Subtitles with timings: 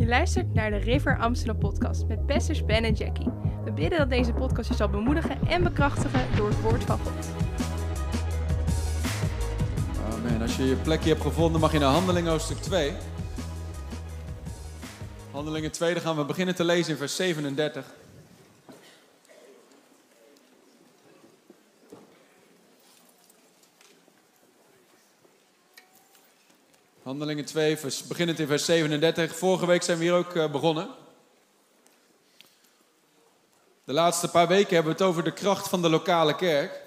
[0.00, 3.28] Je luistert naar de River Amsterdam podcast met pastors Ben en Jackie.
[3.64, 7.28] We bidden dat deze podcast je zal bemoedigen en bekrachtigen door het woord van God.
[10.12, 10.42] Amen.
[10.42, 12.92] Als je je plekje hebt gevonden, mag je naar Handelingen hoofdstuk 2.
[15.30, 17.84] Handelingen 2, dan gaan we beginnen te lezen in vers 37.
[27.10, 29.36] Handelingen 2, vers, beginnend in vers 37.
[29.36, 30.88] Vorige week zijn we hier ook uh, begonnen.
[33.84, 36.80] De laatste paar weken hebben we het over de kracht van de lokale kerk.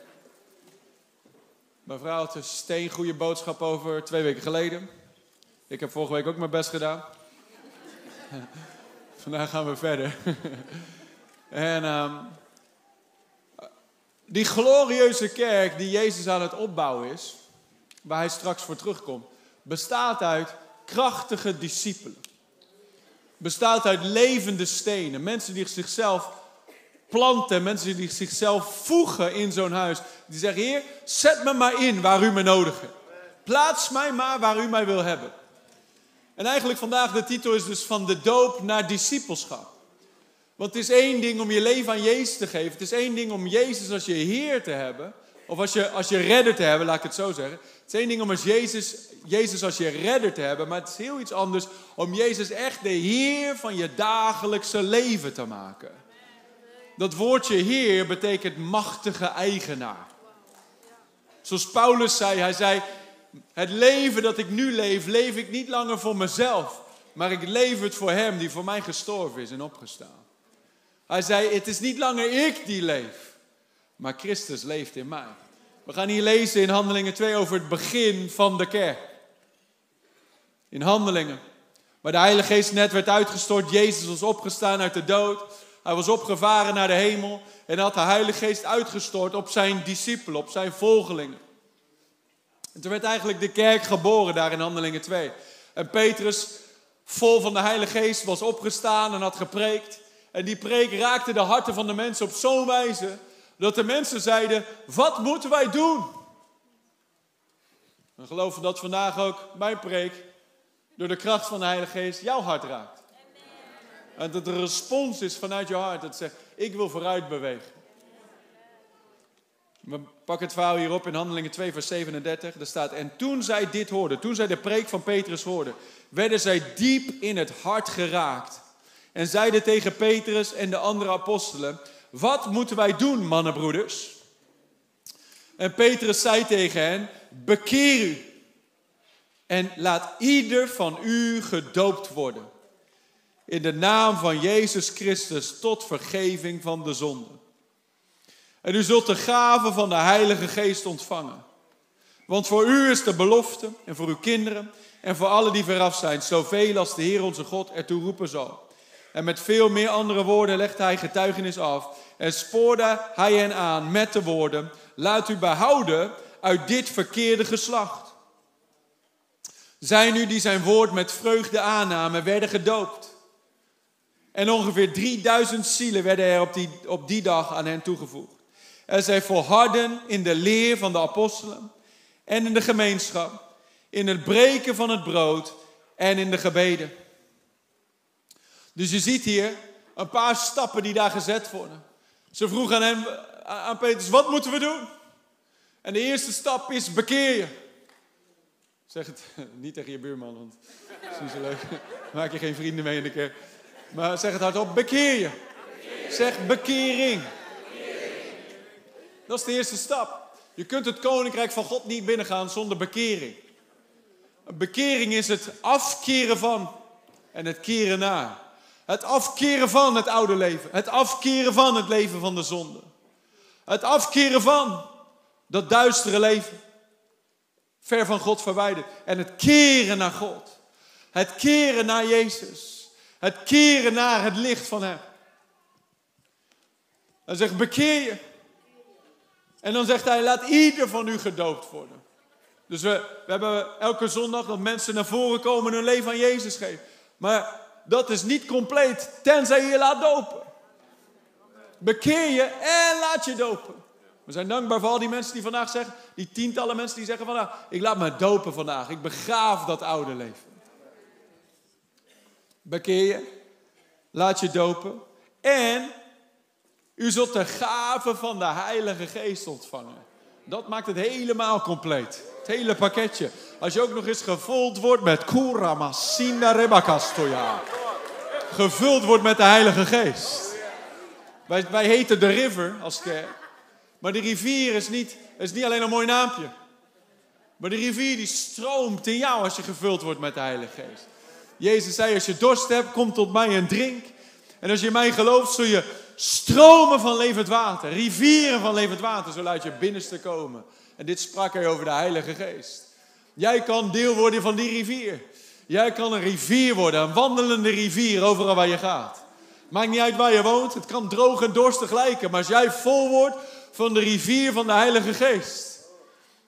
[1.83, 4.89] Mijn vrouw had een steengoede boodschap over twee weken geleden.
[5.67, 7.03] Ik heb vorige week ook mijn best gedaan.
[9.23, 10.17] Vandaag gaan we verder.
[11.49, 12.19] en um,
[14.25, 17.35] die glorieuze kerk die Jezus aan het opbouwen is,
[18.01, 19.31] waar hij straks voor terugkomt,
[19.63, 20.53] bestaat uit
[20.85, 22.17] krachtige discipelen.
[23.37, 25.23] Bestaat uit levende stenen.
[25.23, 26.29] Mensen die zichzelf
[27.09, 29.99] planten, mensen die zichzelf voegen in zo'n huis.
[30.25, 32.93] Die zeggen, Heer, zet me maar in waar u me nodig hebt.
[33.43, 35.31] Plaats mij maar waar u mij wil hebben.
[36.35, 39.71] En eigenlijk vandaag de titel is dus van de doop naar discipelschap.
[40.55, 42.71] Want het is één ding om je leven aan Jezus te geven.
[42.71, 45.13] Het is één ding om Jezus als je Heer te hebben.
[45.53, 47.59] Of als je, als je redder te hebben, laat ik het zo zeggen.
[47.59, 50.67] Het is één ding om als Jezus, Jezus als je redder te hebben.
[50.67, 51.65] Maar het is heel iets anders
[51.95, 55.91] om Jezus echt de Heer van je dagelijkse leven te maken.
[56.97, 60.07] Dat woordje Heer betekent machtige eigenaar.
[61.41, 62.81] Zoals Paulus zei, hij zei,
[63.53, 66.81] het leven dat ik nu leef, leef ik niet langer voor mezelf.
[67.13, 70.25] Maar ik leef het voor Hem die voor mij gestorven is en opgestaan.
[71.07, 73.35] Hij zei, het is niet langer ik die leef,
[73.95, 75.25] maar Christus leeft in mij.
[75.83, 78.99] We gaan hier lezen in Handelingen 2 over het begin van de kerk.
[80.69, 81.39] In Handelingen,
[82.01, 85.43] waar de Heilige Geest net werd uitgestort, Jezus was opgestaan uit de dood.
[85.83, 90.39] Hij was opgevaren naar de hemel en had de Heilige Geest uitgestort op zijn discipelen,
[90.39, 91.37] op zijn volgelingen.
[92.73, 95.31] En toen werd eigenlijk de kerk geboren daar in Handelingen 2.
[95.73, 96.47] En Petrus,
[97.05, 99.99] vol van de Heilige Geest, was opgestaan en had gepreekt.
[100.31, 103.17] En die preek raakte de harten van de mensen op zo'n wijze
[103.57, 106.05] dat de mensen zeiden: Wat moeten wij doen?
[108.15, 110.23] We geloven dat vandaag ook mijn preek
[110.95, 113.03] door de kracht van de Heilige Geest jouw hart raakt.
[114.17, 116.01] En dat de respons is vanuit je hart.
[116.01, 117.71] Dat zegt, ik wil vooruit bewegen.
[119.79, 122.53] We pakken het verhaal hierop in Handelingen 2 vers 37.
[122.53, 125.75] Daar staat, en toen zij dit hoorden, toen zij de preek van Petrus hoorden,
[126.09, 128.61] werden zij diep in het hart geraakt.
[129.11, 131.79] En zeiden tegen Petrus en de andere apostelen,
[132.13, 134.15] wat moeten wij doen, mannenbroeders?
[135.57, 138.33] En Petrus zei tegen hen, bekeer u
[139.45, 142.49] en laat ieder van u gedoopt worden
[143.45, 147.29] in de naam van Jezus Christus tot vergeving van de zonde.
[148.61, 151.43] En u zult de gave van de Heilige Geest ontvangen.
[152.27, 154.71] Want voor u is de belofte en voor uw kinderen
[155.01, 158.71] en voor alle die veraf zijn, zoveel als de Heer onze God ertoe roepen zal.
[159.13, 161.87] En met veel meer andere woorden legt hij getuigenis af
[162.17, 168.13] en spoorde hij hen aan met de woorden, laat u behouden uit dit verkeerde geslacht.
[169.79, 173.15] Zij nu die zijn woord met vreugde aannamen, werden gedoopt.
[174.31, 178.35] En ongeveer 3000 zielen werden er op die, op die dag aan hen toegevoegd.
[178.85, 181.71] En zij volharden in de leer van de apostelen
[182.23, 183.55] en in de gemeenschap,
[183.89, 185.53] in het breken van het brood
[185.95, 186.91] en in de gebeden.
[188.73, 189.53] Dus je ziet hier
[189.95, 191.83] een paar stappen die daar gezet worden.
[192.33, 193.05] Ze vroegen aan hem,
[193.43, 194.87] aan Petrus, wat moeten we doen?
[195.81, 197.47] En de eerste stap is bekeer je.
[198.85, 199.23] Zeg het
[199.53, 200.55] niet tegen je buurman, want
[201.01, 201.57] dat is niet zo leuk.
[202.13, 203.35] Maak je geen vrienden mee in de kerk.
[203.89, 205.29] Maar zeg het hardop, bekeer je.
[206.09, 207.21] Zeg bekering.
[209.27, 210.37] Dat is de eerste stap.
[210.53, 213.35] Je kunt het koninkrijk van God niet binnengaan zonder bekering.
[214.53, 216.75] Bekering is het afkeren van
[217.31, 218.42] en het keren naar.
[218.85, 220.69] Het afkeren van het oude leven.
[220.71, 222.79] Het afkeren van het leven van de zonde.
[223.65, 224.85] Het afkeren van
[225.47, 226.61] dat duistere leven.
[227.79, 228.85] Ver van God verwijderd.
[229.05, 230.59] En het keren naar God.
[231.11, 232.89] Het keren naar Jezus.
[233.19, 234.99] Het keren naar het licht van Hem.
[237.25, 238.17] Hij zegt, bekeer je.
[239.59, 242.03] En dan zegt hij, laat ieder van u gedoopt worden.
[242.67, 242.89] Dus we,
[243.25, 246.85] we hebben elke zondag dat mensen naar voren komen en hun leven aan Jezus geven.
[247.17, 250.41] Maar dat is niet compleet, tenzij je laat dopen.
[251.77, 253.73] Bekeer je en laat je dopen.
[254.23, 257.25] We zijn dankbaar voor al die mensen die vandaag zeggen, die tientallen mensen die zeggen
[257.25, 258.89] vandaag, ik laat me dopen vandaag.
[258.89, 260.51] Ik begraaf dat oude leven.
[262.61, 263.41] Bekeer je.
[264.11, 265.01] Laat je dopen.
[265.41, 265.91] En
[266.95, 270.05] u zult de gave van de Heilige Geest ontvangen.
[270.43, 272.32] Dat maakt het helemaal compleet.
[272.43, 273.29] Het hele pakketje.
[273.59, 277.61] Als je ook nog eens gevuld wordt met Kura Masina Rebakastoya.
[278.53, 280.55] Gevuld wordt met de Heilige Geest.
[281.45, 283.27] Wij, wij heten de river als kerk.
[283.99, 286.49] Maar de rivier is niet, is niet alleen een mooi naampje.
[287.57, 291.07] Maar de rivier die stroomt in jou als je gevuld wordt met de Heilige Geest.
[291.57, 294.05] Jezus zei, als je dorst hebt, kom tot mij en drink.
[294.59, 295.83] En als je mij gelooft, zul je
[296.15, 300.63] stromen van levend water, rivieren van levend water, zullen uit je binnenste komen.
[300.95, 302.83] En dit sprak hij over de Heilige Geest.
[303.33, 305.21] Jij kan deel worden van die rivier.
[305.65, 309.23] Jij kan een rivier worden, een wandelende rivier overal waar je gaat.
[309.69, 312.71] Maakt niet uit waar je woont, het kan droog en dorstig lijken, maar als jij
[312.71, 313.35] vol wordt
[313.71, 315.79] van de rivier van de Heilige Geest,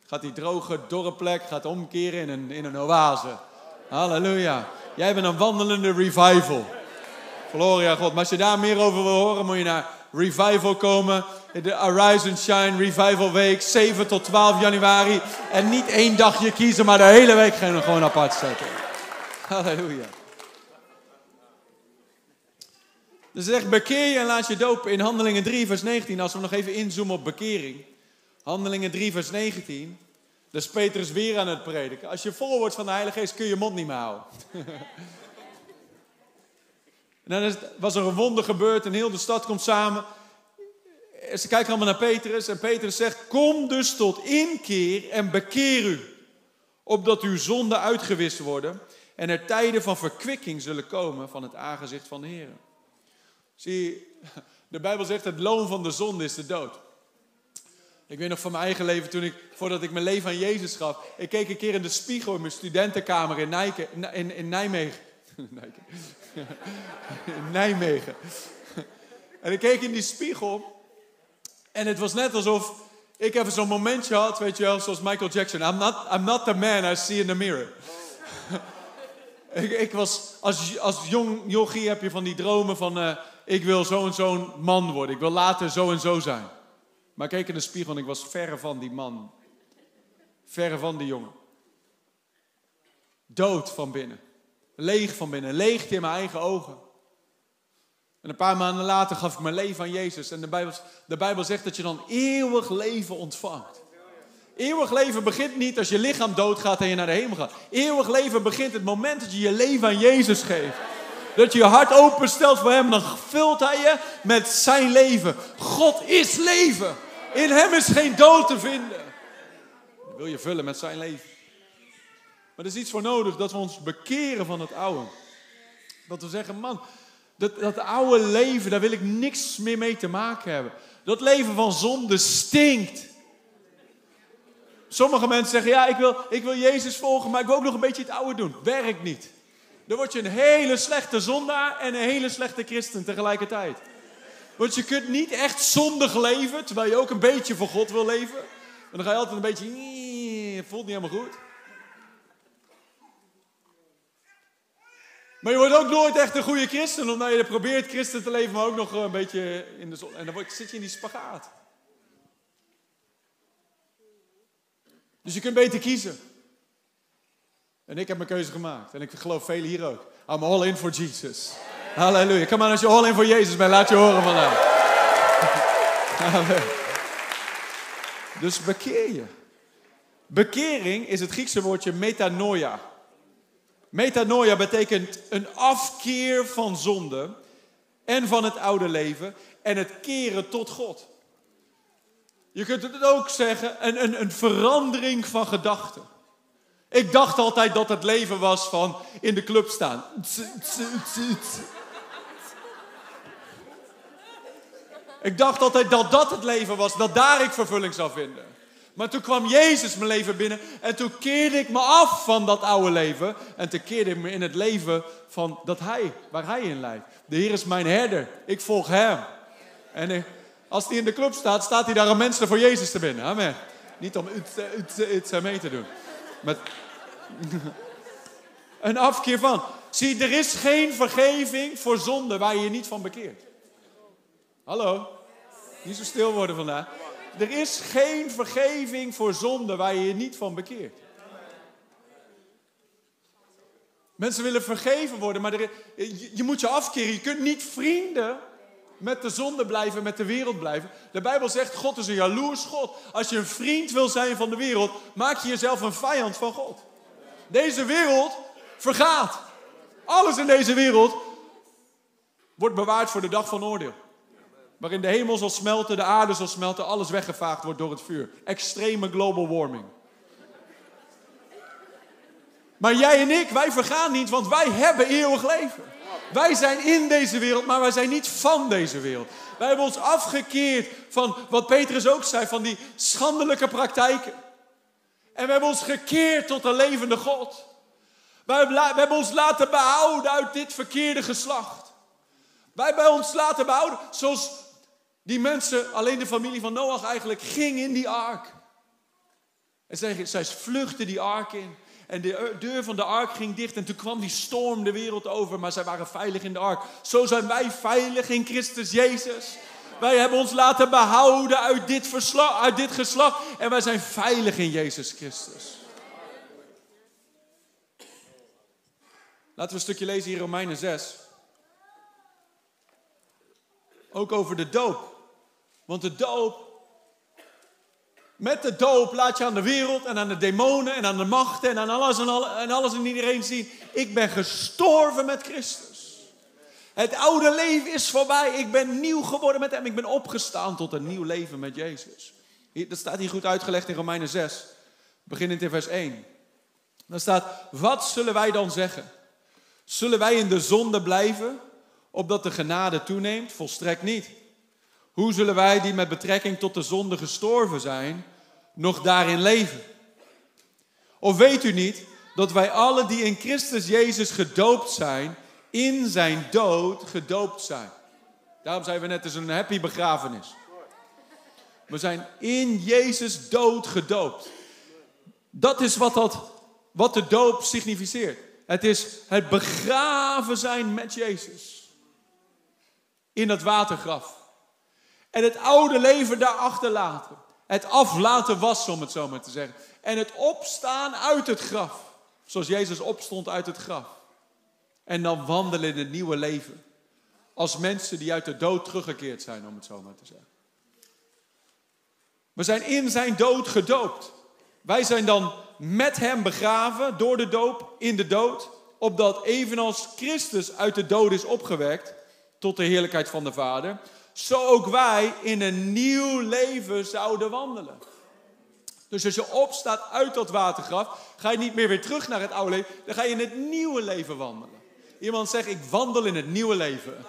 [0.08, 3.38] gaat die droge, dorre plek gaat omkeren in een, in een oase.
[3.90, 4.68] Halleluja.
[4.96, 6.66] Jij bent een wandelende revival.
[7.56, 8.10] Gloria God.
[8.10, 11.26] Maar als je daar meer over wil horen, moet je naar Revival komen.
[11.62, 15.22] De Arise Shine Revival Week, 7 tot 12 januari.
[15.52, 18.66] En niet één dagje kiezen, maar de hele week gaan we gewoon apart zetten.
[19.48, 20.06] Halleluja.
[23.32, 26.20] Dus zegt bekeer je en laat je dopen in Handelingen 3 vers 19.
[26.20, 27.86] Als we nog even inzoomen op bekering.
[28.44, 29.98] Handelingen 3 vers 19.
[30.52, 32.10] Dus Petrus weer aan het prediken.
[32.10, 34.24] Als je vol wordt van de Heilige Geest kun je je mond niet meer houden.
[37.26, 40.06] En dan was er een wonder gebeurd en heel de stad komt samen.
[41.30, 45.84] En ze kijken allemaal naar Petrus en Petrus zegt, kom dus tot inkeer en bekeer
[45.84, 46.00] u.
[46.84, 48.82] Opdat uw zonden uitgewist worden
[49.16, 52.50] en er tijden van verkwikking zullen komen van het aangezicht van de Heer.
[53.56, 54.08] Zie,
[54.68, 56.80] de Bijbel zegt het loon van de zonde is de dood.
[58.08, 60.76] Ik weet nog van mijn eigen leven, toen ik, voordat ik mijn leven aan Jezus
[60.76, 60.98] gaf.
[61.18, 65.00] Ik keek een keer in de spiegel in mijn studentenkamer in, Nijken, in, in Nijmegen.
[67.52, 68.16] Nijmegen.
[69.42, 70.84] En ik keek in die spiegel.
[71.72, 72.84] En het was net alsof
[73.18, 75.62] ik even zo'n momentje had, weet je wel, zoals Michael Jackson.
[75.62, 77.74] I'm not, I'm not the man I see in the mirror.
[79.64, 83.64] ik, ik, was, als, als jong jochie heb je van die dromen van, uh, ik
[83.64, 85.16] wil zo en zo'n man worden.
[85.16, 86.48] Ik wil later zo en zo zijn.
[87.14, 89.32] Maar ik keek in de spiegel en ik was verre van die man.
[90.46, 91.32] Verre van die jongen.
[93.26, 94.20] Dood van binnen.
[94.76, 96.78] Leeg van binnen, leegte in mijn eigen ogen.
[98.22, 100.32] En een paar maanden later gaf ik mijn leven aan Jezus.
[100.32, 100.74] En de Bijbel,
[101.06, 103.82] de Bijbel zegt dat je dan eeuwig leven ontvangt.
[104.56, 107.52] Eeuwig leven begint niet als je lichaam doodgaat en je naar de hemel gaat.
[107.70, 110.78] Eeuwig leven begint het moment dat je je leven aan Jezus geeft.
[111.36, 115.36] Dat je je hart openstelt voor Hem, dan vult Hij je met Zijn leven.
[115.58, 116.96] God is leven.
[117.34, 119.02] In Hem is geen dood te vinden.
[120.18, 121.35] Wil je vullen met Zijn leven.
[122.56, 125.06] Maar er is iets voor nodig dat we ons bekeren van het oude.
[126.08, 126.82] Dat we zeggen, man,
[127.36, 130.72] dat, dat oude leven, daar wil ik niks meer mee te maken hebben.
[131.04, 133.08] Dat leven van zonde stinkt.
[134.88, 137.74] Sommige mensen zeggen, ja, ik wil, ik wil Jezus volgen, maar ik wil ook nog
[137.74, 138.56] een beetje het oude doen.
[138.64, 139.30] Werkt niet.
[139.86, 143.78] Dan word je een hele slechte zondaar en een hele slechte christen tegelijkertijd.
[144.56, 148.06] Want je kunt niet echt zondig leven, terwijl je ook een beetje voor God wil
[148.06, 148.40] leven.
[148.92, 151.45] En dan ga je altijd een beetje, voelt niet helemaal goed.
[155.46, 158.52] Maar je wordt ook nooit echt een goede christen, omdat je probeert christen te leven,
[158.52, 160.16] maar ook nog een beetje in de zon.
[160.16, 161.50] En dan zit je in die spagaat.
[165.24, 166.20] Dus je kunt beter kiezen.
[167.86, 168.94] En ik heb mijn keuze gemaakt.
[168.94, 170.06] En ik geloof velen hier ook.
[170.30, 171.52] I'm all in for Jesus.
[171.96, 172.46] Halleluja.
[172.46, 174.58] Kom maar, als je all in voor Jezus bent, laat je horen vandaag.
[176.36, 176.64] Amen.
[178.40, 179.24] Dus bekeer je.
[180.28, 182.94] Bekering is het Griekse woordje metanoia.
[183.96, 187.30] Metanoia betekent een afkeer van zonde
[188.06, 191.08] en van het oude leven en het keren tot God.
[192.52, 196.02] Je kunt het ook zeggen, een, een, verandering van gedachten.
[196.90, 200.04] Ik dacht altijd dat het leven was van in de club staan.
[205.22, 208.55] Ik dacht altijd dat dat het leven was, dat daar ik vervulling zou vinden.
[208.96, 212.62] Maar toen kwam Jezus mijn leven binnen en toen keerde ik me af van dat
[212.62, 213.36] oude leven.
[213.56, 217.06] En toen keerde ik me in het leven van dat Hij, waar Hij in leidt.
[217.26, 219.20] De Heer is mijn herder, ik volg Hem.
[219.94, 220.24] En eh,
[220.68, 223.26] als hij in de club staat, staat hij daar om mensen voor Jezus te binnen.
[223.26, 223.56] Amen.
[223.98, 224.28] Niet om
[225.12, 225.86] iets mee te doen.
[226.40, 226.58] Met
[228.82, 229.64] een afkeer van.
[229.90, 233.42] Zie, er is geen vergeving voor zonde waar je je niet van bekeert.
[234.64, 235.08] Hallo?
[235.84, 236.88] Niet zo stil worden vandaag.
[237.38, 241.00] Er is geen vergeving voor zonde waar je je niet van bekeert.
[244.16, 247.14] Mensen willen vergeven worden, maar er, je, je moet je afkeren.
[247.14, 248.40] Je kunt niet vrienden
[248.98, 250.90] met de zonde blijven, met de wereld blijven.
[251.12, 252.96] De Bijbel zegt, God is een jaloers God.
[253.12, 256.54] Als je een vriend wil zijn van de wereld, maak je jezelf een vijand van
[256.54, 256.84] God.
[257.48, 258.38] Deze wereld
[258.78, 259.40] vergaat.
[260.06, 261.16] Alles in deze wereld
[262.56, 263.94] wordt bewaard voor de dag van oordeel.
[264.78, 268.30] Waarin de hemel zal smelten, de aarde zal smelten, alles weggevaagd wordt door het vuur.
[268.44, 269.84] Extreme global warming.
[272.78, 275.84] Maar jij en ik, wij vergaan niet, want wij hebben eeuwig leven.
[276.34, 279.28] Wij zijn in deze wereld, maar wij zijn niet van deze wereld.
[279.58, 284.34] Wij hebben ons afgekeerd van wat Petrus ook zei, van die schandelijke praktijken.
[285.34, 287.66] En we hebben ons gekeerd tot de levende God.
[288.46, 291.94] Wij hebben ons laten behouden uit dit verkeerde geslacht.
[292.74, 294.50] Wij hebben ons laten behouden zoals
[295.26, 298.54] die mensen, alleen de familie van Noach eigenlijk, ging in die ark.
[299.88, 301.76] En zij, zij vluchtten die ark in.
[302.08, 305.28] En de deur van de ark ging dicht en toen kwam die storm de wereld
[305.28, 306.82] over, maar zij waren veilig in de ark.
[307.02, 309.58] Zo zijn wij veilig in Christus Jezus.
[310.00, 314.70] Wij hebben ons laten behouden uit dit, uit dit geslacht en wij zijn veilig in
[314.70, 315.78] Jezus Christus.
[319.56, 321.16] Laten we een stukje lezen hier in Romeinen 6.
[324.12, 325.15] Ook over de doop.
[325.86, 326.66] Want de doop
[328.36, 331.26] met de doop laat je aan de wereld en aan de demonen en aan de
[331.26, 332.28] machten en aan alles en,
[332.58, 333.70] en alles en iedereen zien.
[333.92, 335.96] Ik ben gestorven met Christus.
[336.94, 338.54] Het oude leven is voorbij.
[338.58, 339.86] Ik ben nieuw geworden met hem.
[339.86, 342.34] Ik ben opgestaan tot een nieuw leven met Jezus.
[342.74, 344.66] Dat staat hier goed uitgelegd in Romeinen 6.
[345.24, 346.26] Beginnend in vers 1.
[347.06, 349.12] Dan staat, wat zullen wij dan zeggen?
[349.84, 351.60] Zullen wij in de zonde blijven,
[352.12, 353.52] opdat de genade toeneemt?
[353.52, 354.30] Volstrekt niet.
[355.16, 358.26] Hoe zullen wij die met betrekking tot de zonde gestorven zijn,
[358.74, 359.82] nog daarin leven?
[361.20, 362.04] Of weet u niet
[362.36, 365.36] dat wij alle die in Christus Jezus gedoopt zijn,
[365.70, 367.90] in zijn dood gedoopt zijn?
[368.64, 370.56] Daarom zijn we net, is een happy begrafenis.
[371.88, 374.50] We zijn in Jezus dood gedoopt.
[375.50, 376.52] Dat is wat, dat,
[376.92, 378.40] wat de doop significeert.
[378.66, 381.90] Het is het begraven zijn met Jezus.
[383.34, 384.45] In dat watergraf.
[385.36, 387.36] En het oude leven daarachter laten.
[387.68, 389.76] Het aflaten was, om het zo maar te zeggen.
[390.02, 392.04] En het opstaan uit het graf.
[392.46, 394.08] Zoals Jezus opstond uit het graf.
[395.04, 396.84] En dan wandelen in het nieuwe leven.
[397.54, 400.48] Als mensen die uit de dood teruggekeerd zijn, om het zo maar te zeggen.
[402.54, 404.32] We zijn in zijn dood gedoopt.
[404.82, 408.70] Wij zijn dan met hem begraven door de doop in de dood.
[408.98, 412.14] Opdat evenals Christus uit de dood is opgewekt
[412.60, 414.00] tot de heerlijkheid van de Vader
[414.38, 418.00] zo ook wij in een nieuw leven zouden wandelen.
[419.10, 422.52] Dus als je opstaat uit dat watergraf, ga je niet meer weer terug naar het
[422.52, 424.82] oude leven, dan ga je in het nieuwe leven wandelen.
[425.20, 427.26] Iemand zegt, ik wandel in het nieuwe leven.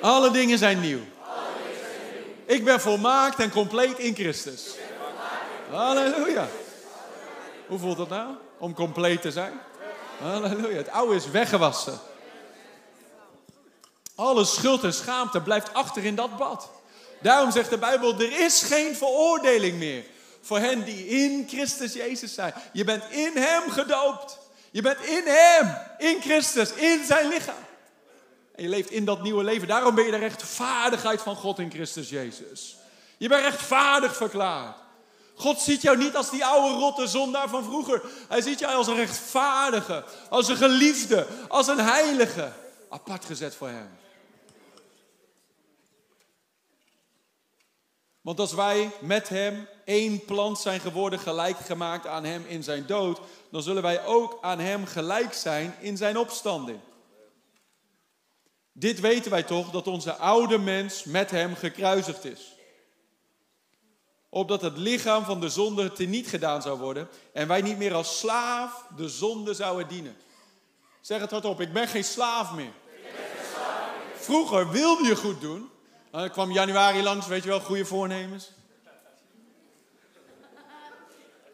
[0.00, 1.00] Alle dingen zijn nieuw.
[2.44, 4.74] Ik ben volmaakt en compleet in Christus.
[5.70, 6.48] Halleluja.
[7.66, 8.28] Hoe voelt dat nou?
[8.58, 9.60] Om compleet te zijn?
[10.22, 10.76] Halleluja.
[10.76, 12.00] Het oude is weggewassen.
[14.18, 16.70] Alle schuld en schaamte blijft achter in dat bad.
[17.20, 20.04] Daarom zegt de Bijbel, er is geen veroordeling meer
[20.40, 22.54] voor hen die in Christus Jezus zijn.
[22.72, 24.38] Je bent in Hem gedoopt.
[24.70, 27.64] Je bent in Hem, in Christus, in zijn lichaam.
[28.54, 29.68] En je leeft in dat nieuwe leven.
[29.68, 32.76] Daarom ben je de rechtvaardigheid van God in Christus Jezus.
[33.16, 34.76] Je bent rechtvaardig verklaard.
[35.34, 38.02] God ziet jou niet als die oude rotte zondaar van vroeger.
[38.28, 42.52] Hij ziet jou als een rechtvaardige, als een geliefde, als een heilige.
[42.88, 44.06] Apart gezet voor Hem.
[48.28, 52.86] Want als wij met Hem één plant zijn geworden, gelijk gemaakt aan Hem in zijn
[52.86, 53.20] dood,
[53.50, 56.78] dan zullen wij ook aan Hem gelijk zijn in zijn opstanding.
[58.72, 62.54] Dit weten wij toch, dat onze oude mens met Hem gekruisigd is.
[64.28, 68.18] Opdat het lichaam van de zonde teniet gedaan zou worden en wij niet meer als
[68.18, 70.16] slaaf de zonde zouden dienen.
[71.00, 72.72] Zeg het hardop, ik ben geen slaaf meer.
[74.14, 75.70] Vroeger wilde je goed doen,
[76.10, 78.50] dan kwam januari langs, weet je wel, goede voornemens.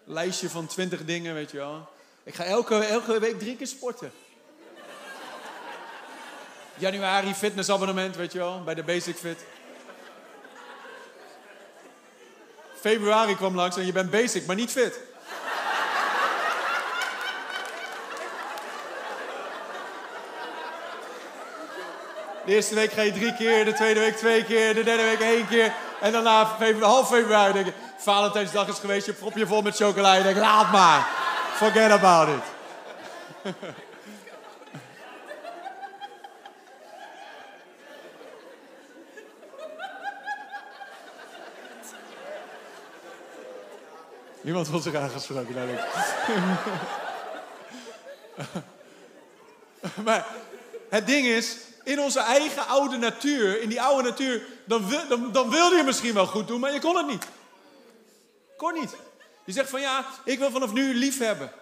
[0.05, 1.89] Lijstje van twintig dingen, weet je wel.
[2.23, 4.13] Ik ga elke, elke week drie keer sporten.
[6.77, 9.39] Januari fitnessabonnement, weet je wel, bij de Basic Fit.
[12.75, 15.01] Februari kwam langs en je bent basic, maar niet fit.
[22.45, 25.21] De eerste week ga je drie keer, de tweede week twee keer, de derde week
[25.21, 25.73] één keer.
[26.01, 30.15] En daarna half februari denk je, Valentijnsdag is geweest, je prop je vol met chocola.
[30.15, 31.07] Je denkt, laat maar.
[31.55, 32.43] Forget about it.
[44.41, 45.55] Niemand wil zich aangesproken.
[45.55, 45.69] Nou,
[50.05, 50.27] maar
[50.89, 55.33] het ding is, in onze eigen oude natuur, in die oude natuur, dan, wil, dan,
[55.33, 57.27] dan wilde je misschien wel goed doen, maar je kon het niet.
[58.57, 58.97] Kon niet.
[59.45, 61.53] Je zegt van ja, ik wil vanaf nu lief hebben.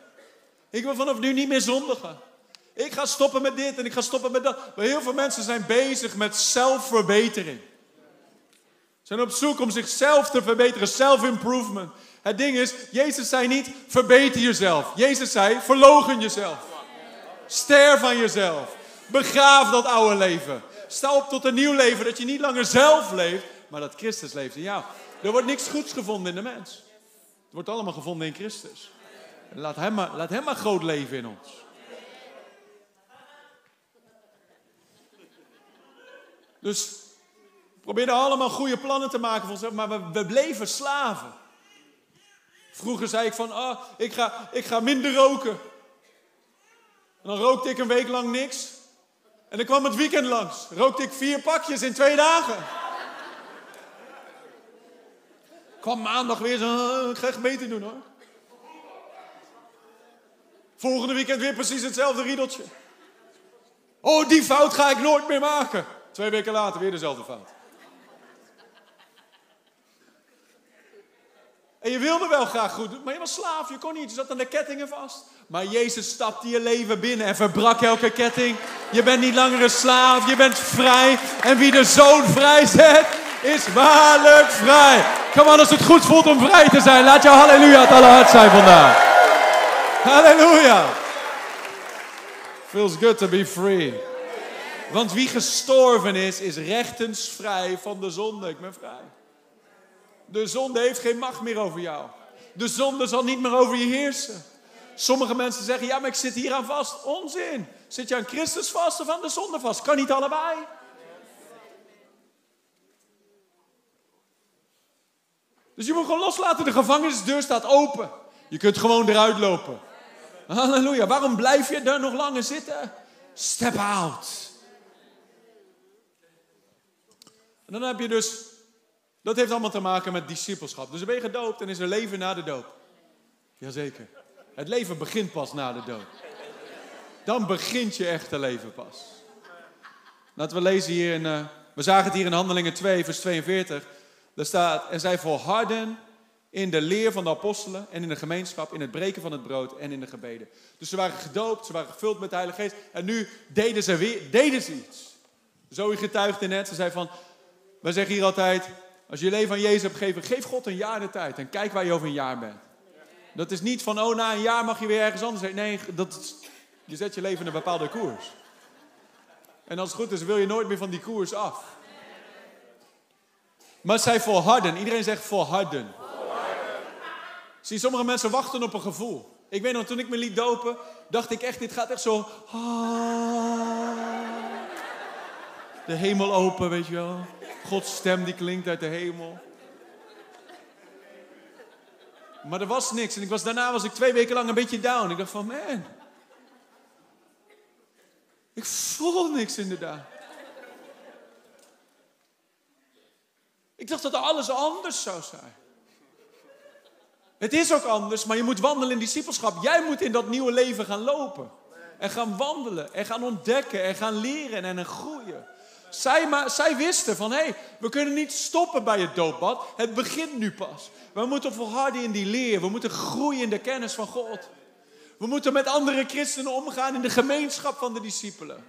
[0.71, 2.19] Ik wil vanaf nu niet meer zondigen.
[2.75, 4.76] Ik ga stoppen met dit en ik ga stoppen met dat.
[4.76, 7.61] Maar heel veel mensen zijn bezig met zelfverbetering.
[9.02, 11.91] Zijn op zoek om zichzelf te verbeteren, self-improvement.
[12.23, 14.93] Het ding is, Jezus zei niet, verbeter jezelf.
[14.95, 16.59] Jezus zei, verlogen jezelf.
[17.47, 18.76] Sterf aan jezelf.
[19.12, 20.62] Begraaf dat oude leven.
[20.88, 24.33] Sta op tot een nieuw leven, dat je niet langer zelf leeft, maar dat Christus
[24.33, 24.85] leeft in jou.
[25.23, 26.71] Er wordt niks goeds gevonden in de mens.
[26.73, 28.90] Het wordt allemaal gevonden in Christus.
[29.54, 31.49] Laat hem maar, laat hem maar groot leven in ons.
[36.59, 36.90] Dus
[37.85, 41.33] we allemaal goede plannen te maken voor onszelf, maar we, we bleven slaven.
[42.73, 45.59] Vroeger zei ik van, oh, ik, ga, ik ga minder roken.
[47.23, 48.72] En dan rookte ik een week lang niks.
[49.53, 50.67] En dan kwam het weekend langs.
[50.77, 52.65] Rookte ik vier pakjes in twee dagen.
[55.81, 58.01] Kwam maandag weer zo, ik ga echt beter doen hoor.
[60.77, 62.63] Volgende weekend weer precies hetzelfde riedeltje.
[64.01, 65.85] Oh, die fout ga ik nooit meer maken.
[66.13, 67.51] Twee weken later weer dezelfde fout.
[71.83, 74.11] En je wilde wel graag goed doen, maar je was slaaf, je kon niet.
[74.11, 75.25] Je zat aan de kettingen vast.
[75.47, 78.57] Maar Jezus stapte je leven binnen en verbrak elke ketting.
[78.91, 81.19] Je bent niet langer een slaaf, je bent vrij.
[81.41, 83.07] En wie de zoon vrij zet,
[83.41, 85.05] is waarlijk vrij.
[85.37, 88.31] Kom aan, als het goed voelt om vrij te zijn, laat jouw halleluja het allerhart
[88.31, 88.97] zijn vandaag.
[90.03, 90.85] Halleluja.
[92.69, 94.01] Feels good to be free.
[94.91, 98.49] Want wie gestorven is, is rechtens vrij van de zonde.
[98.49, 99.22] Ik ben vrij.
[100.33, 102.09] De zonde heeft geen macht meer over jou.
[102.53, 104.45] De zonde zal niet meer over je heersen.
[104.95, 107.05] Sommige mensen zeggen, ja, maar ik zit hier aan vast.
[107.05, 107.66] Onzin.
[107.88, 109.83] Zit je aan Christus vast of aan de zonde vast?
[109.83, 110.59] Kan niet allebei.
[115.75, 116.64] Dus je moet gewoon loslaten.
[116.64, 118.11] De gevangenisdeur staat open.
[118.49, 119.81] Je kunt gewoon eruit lopen.
[120.47, 121.07] Halleluja.
[121.07, 122.92] Waarom blijf je daar nog langer zitten?
[123.35, 124.51] Step out.
[127.66, 128.52] En dan heb je dus
[129.23, 130.91] dat heeft allemaal te maken met discipelschap.
[130.91, 132.67] Dus dan ben je gedoopt en is er leven na de doop.
[133.59, 134.09] Jazeker.
[134.55, 136.07] Het leven begint pas na de doop.
[137.25, 138.97] Dan begint je echte leven pas.
[140.35, 143.87] Laten we lezen hier in, uh, we zagen het hier in Handelingen 2, vers 42.
[144.35, 145.99] Daar staat, en zij volharden
[146.51, 149.43] in de leer van de apostelen en in de gemeenschap, in het breken van het
[149.43, 150.49] brood en in de gebeden.
[150.79, 153.97] Dus ze waren gedoopt, ze waren gevuld met de Heilige Geest en nu deden ze,
[153.97, 155.17] weer, deden ze iets.
[155.69, 157.11] Zoe getuigde net, ze zei van,
[157.81, 158.69] wij zeggen hier altijd,
[159.12, 161.48] als je je leven aan Jezus hebt gegeven, geef God een jaar de tijd en
[161.48, 162.57] kijk waar je over een jaar bent.
[163.33, 165.55] Dat is niet van, oh na een jaar mag je weer ergens anders heen.
[165.55, 166.35] Nee, dat
[166.85, 168.33] je zet je leven in een bepaalde koers.
[169.64, 171.64] En als het goed is, wil je nooit meer van die koers af.
[173.81, 174.77] Maar zij volharden.
[174.77, 175.94] Iedereen zegt volharden.
[175.98, 176.72] volharden.
[177.61, 179.37] Zie, sommige mensen wachten op een gevoel.
[179.48, 180.77] Ik weet nog, toen ik me liet dopen,
[181.09, 182.27] dacht ik echt, dit gaat echt zo...
[182.53, 183.72] Ah,
[185.87, 187.18] de hemel open, weet je wel.
[187.73, 189.39] Gods stem die klinkt uit de hemel.
[192.45, 193.17] Maar er was niks.
[193.17, 195.11] En ik was, daarna was ik twee weken lang een beetje down.
[195.11, 195.85] Ik dacht van, man.
[198.53, 200.01] Ik voel niks inderdaad.
[203.77, 205.55] Ik dacht dat alles anders zou zijn.
[207.39, 209.63] Het is ook anders, maar je moet wandelen in discipelschap.
[209.63, 211.51] Jij moet in dat nieuwe leven gaan lopen.
[211.99, 212.95] En gaan wandelen.
[212.95, 213.83] En gaan ontdekken.
[213.83, 215.47] En gaan leren en groeien.
[215.94, 219.66] Zij, wisten van, hé, hey, we kunnen niet stoppen bij het doopbad.
[219.76, 220.90] Het begint nu pas.
[221.12, 222.61] We moeten volharden in die leer.
[222.61, 224.48] We moeten groeien in de kennis van God.
[225.18, 228.64] We moeten met andere christenen omgaan in de gemeenschap van de discipelen.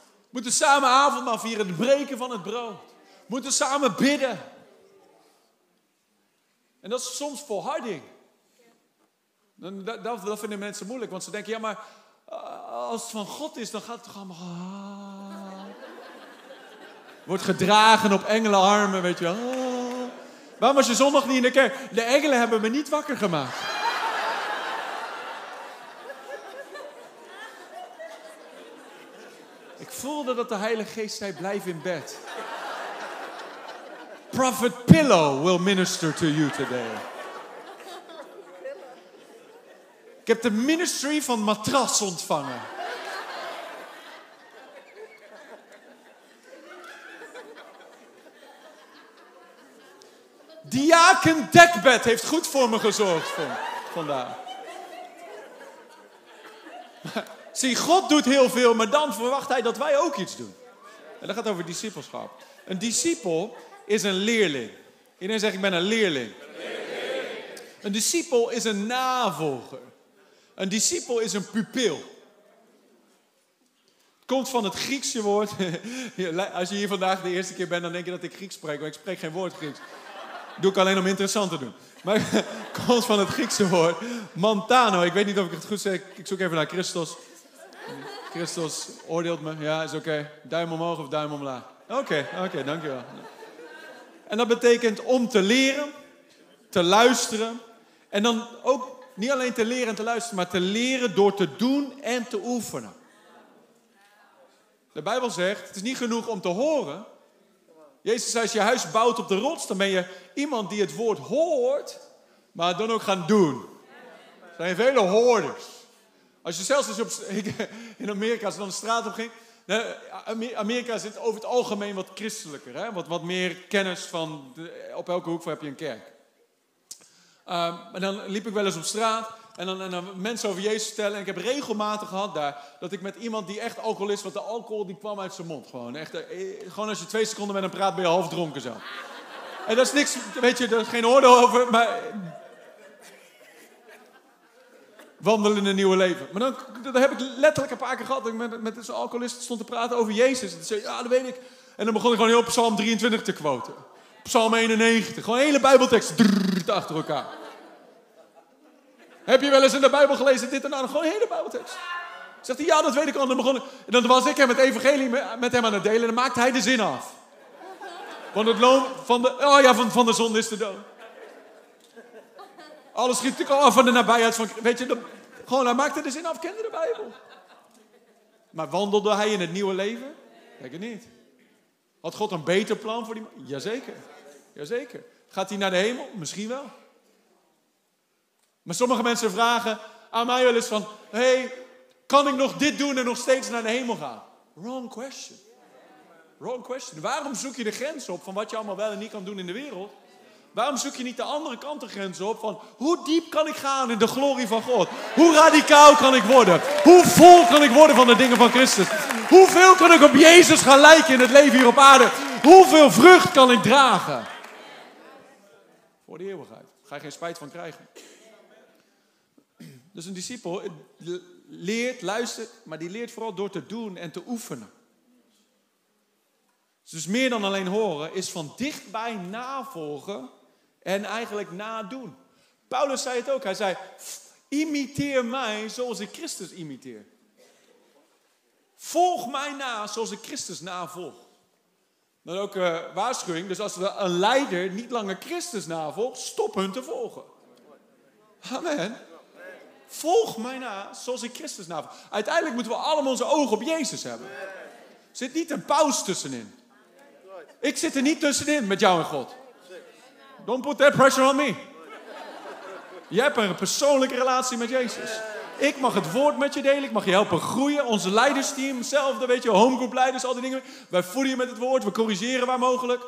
[0.00, 2.80] We moeten samen avondmaal vieren, het breken van het brood.
[3.04, 4.40] We moeten samen bidden.
[6.80, 8.02] En dat is soms volharding.
[9.54, 11.78] Dat, dat, dat vinden mensen moeilijk, want ze denken, ja maar
[12.24, 15.05] eh, als het van God is, dan gaat het toch allemaal...
[17.26, 19.34] Wordt gedragen op engelenarmen, weet je wel.
[19.34, 20.10] Oh.
[20.58, 21.74] Waarom was je zondag niet in de kerk?
[21.90, 23.56] De engelen hebben me niet wakker gemaakt.
[29.76, 32.18] Ik voelde dat de Heilige Geest zei: blijf in bed.
[34.30, 36.90] Prophet Pillow will minister to you today.
[40.20, 42.60] Ik heb de ministry van matras ontvangen.
[50.68, 53.48] Diaken Dekbed heeft goed voor me gezorgd van,
[53.92, 54.36] vandaag.
[57.52, 60.54] Zie, God doet heel veel, maar dan verwacht hij dat wij ook iets doen.
[61.20, 62.42] En dat gaat over discipelschap.
[62.64, 64.70] Een discipel is een leerling.
[65.18, 66.32] Iedereen zegt, ik ben een leerling.
[67.80, 69.78] Een discipel is een navolger.
[70.54, 71.96] Een discipel is een pupil.
[74.18, 75.50] Het komt van het Griekse woord.
[76.52, 78.78] Als je hier vandaag de eerste keer bent, dan denk je dat ik Grieks spreek.
[78.78, 79.78] Maar ik spreek geen woord Grieks.
[80.60, 81.72] Doe ik alleen om interessant te doen.
[82.02, 82.20] Maar
[82.86, 83.96] komt van het Griekse woord
[84.32, 85.02] mantano.
[85.02, 86.00] Ik weet niet of ik het goed zeg.
[86.14, 87.14] Ik zoek even naar Christus.
[88.30, 89.54] Christus oordeelt me.
[89.58, 90.30] Ja, is oké.
[90.42, 91.62] Duim omhoog of duim omlaag.
[91.88, 93.04] Oké, oké, dankjewel.
[94.28, 95.90] En dat betekent om te leren,
[96.68, 97.60] te luisteren.
[98.08, 101.56] En dan ook niet alleen te leren en te luisteren, maar te leren door te
[101.56, 102.92] doen en te oefenen.
[104.92, 107.04] De Bijbel zegt, het is niet genoeg om te horen.
[108.06, 110.94] Jezus zei, als je huis bouwt op de rots, dan ben je iemand die het
[110.94, 111.98] woord hoort,
[112.52, 113.64] maar dan ook gaan doen.
[114.40, 115.64] Er zijn vele hoorders.
[116.42, 117.10] Als je zelfs op,
[117.96, 119.30] in Amerika, als dan de straat op ging.
[120.54, 122.74] Amerika zit over het algemeen wat christelijker.
[122.74, 122.92] Hè?
[122.92, 124.54] Wat, wat meer kennis van,
[124.94, 126.12] op elke hoek heb je een kerk.
[127.48, 130.62] Um, en dan liep ik wel eens op straat en dan, en dan mensen over
[130.62, 131.14] Jezus vertellen.
[131.14, 134.40] En ik heb regelmatig gehad daar dat ik met iemand die echt alcoholist was, de
[134.40, 135.66] alcohol die kwam uit zijn mond.
[135.70, 136.38] Gewoon, echt, eh,
[136.68, 138.72] gewoon als je twee seconden met hem praat, ben je half dronken zo.
[139.66, 142.00] En dat is niks, weet je, er is geen oordeel over, maar
[145.16, 146.26] wandelen in een nieuwe leven.
[146.32, 148.24] Maar dan, dat heb ik letterlijk een paar keer gehad.
[148.24, 150.54] Dat ik met, met zo'n alcoholist stond te praten over Jezus.
[150.54, 151.40] En zei, ja, dat weet ik.
[151.76, 153.74] En dan begon ik gewoon heel Psalm 23 te quoten.
[154.22, 155.24] Psalm 91.
[155.24, 156.14] Gewoon hele Bijbeltekst
[156.66, 157.26] achter elkaar.
[159.26, 160.86] Heb je wel eens in de Bijbel gelezen dit en dat?
[160.86, 161.76] Gewoon een hele Bijbeltekst.
[162.40, 163.26] Zegt hij, ja, dat weet ik al.
[163.26, 165.08] Dan, begon, en dan was ik hem het evangelie
[165.38, 166.00] met hem aan het delen.
[166.00, 167.14] En dan maakte hij de zin af.
[168.34, 170.76] Want het loon van de, oh ja, van, van de zon is de dood.
[172.92, 174.98] Alles schiet natuurlijk af van de nabijheid van, weet je,
[175.44, 177.12] gewoon hij maakte de zin af, kende de Bijbel.
[178.50, 180.14] Maar wandelde hij in het nieuwe leven?
[180.60, 181.04] Denk het niet.
[182.00, 183.46] Had God een beter plan voor die man?
[183.46, 183.94] Jazeker.
[184.52, 185.04] Jazeker.
[185.28, 186.10] Gaat hij naar de hemel?
[186.14, 186.64] Misschien wel.
[188.66, 189.78] Maar sommige mensen vragen
[190.10, 190.86] aan mij wel eens van...
[191.10, 191.52] hey,
[192.06, 194.22] kan ik nog dit doen en nog steeds naar de hemel gaan?
[194.52, 195.38] Wrong question.
[196.38, 197.00] Wrong question.
[197.00, 199.38] Waarom zoek je de grens op van wat je allemaal wel en niet kan doen
[199.38, 199.92] in de wereld?
[200.52, 203.56] Waarom zoek je niet de andere kant de grens op van hoe diep kan ik
[203.56, 204.88] gaan in de glorie van God?
[205.14, 206.60] Hoe radicaal kan ik worden?
[206.82, 208.88] Hoe vol kan ik worden van de dingen van Christus?
[209.28, 212.10] Hoeveel kan ik op Jezus gaan lijken in het leven hier op aarde?
[212.42, 214.26] Hoeveel vrucht kan ik dragen?
[216.06, 216.66] Voor de eeuwigheid.
[216.82, 217.88] Ga je geen spijt van krijgen.
[219.96, 220.62] Dus een discipel
[221.48, 224.70] leert, luistert, maar die leert vooral door te doen en te oefenen.
[226.90, 230.28] Dus meer dan alleen horen is van dichtbij navolgen
[230.82, 232.14] en eigenlijk nadoen.
[232.68, 233.42] Paulus zei het ook.
[233.42, 233.76] Hij zei:
[234.48, 237.06] Imiteer mij zoals ik Christus imiteer.
[238.76, 241.14] Volg mij na zoals ik Christus navolg.
[242.22, 243.48] Dan ook uh, waarschuwing.
[243.48, 247.22] Dus als een leider niet langer Christus navolgt, stop hun te volgen.
[248.40, 249.06] Amen.
[249.86, 251.94] Volg mij na zoals ik Christus navolg.
[252.10, 254.28] Uiteindelijk moeten we allemaal onze ogen op Jezus hebben.
[254.30, 256.54] Er zit niet een pauze tussenin.
[257.60, 259.34] Ik zit er niet tussenin met jou en God.
[260.44, 261.54] Don't put that pressure on me.
[263.08, 265.10] Je hebt een persoonlijke relatie met Jezus.
[265.56, 266.84] Ik mag het woord met je delen.
[266.84, 267.86] Ik mag je helpen groeien.
[267.86, 270.62] Onze leidersteam, hetzelfde, weet je, homegroep leiders, al die dingen.
[270.88, 271.84] Wij voeden je met het woord.
[271.84, 273.02] We corrigeren waar mogelijk.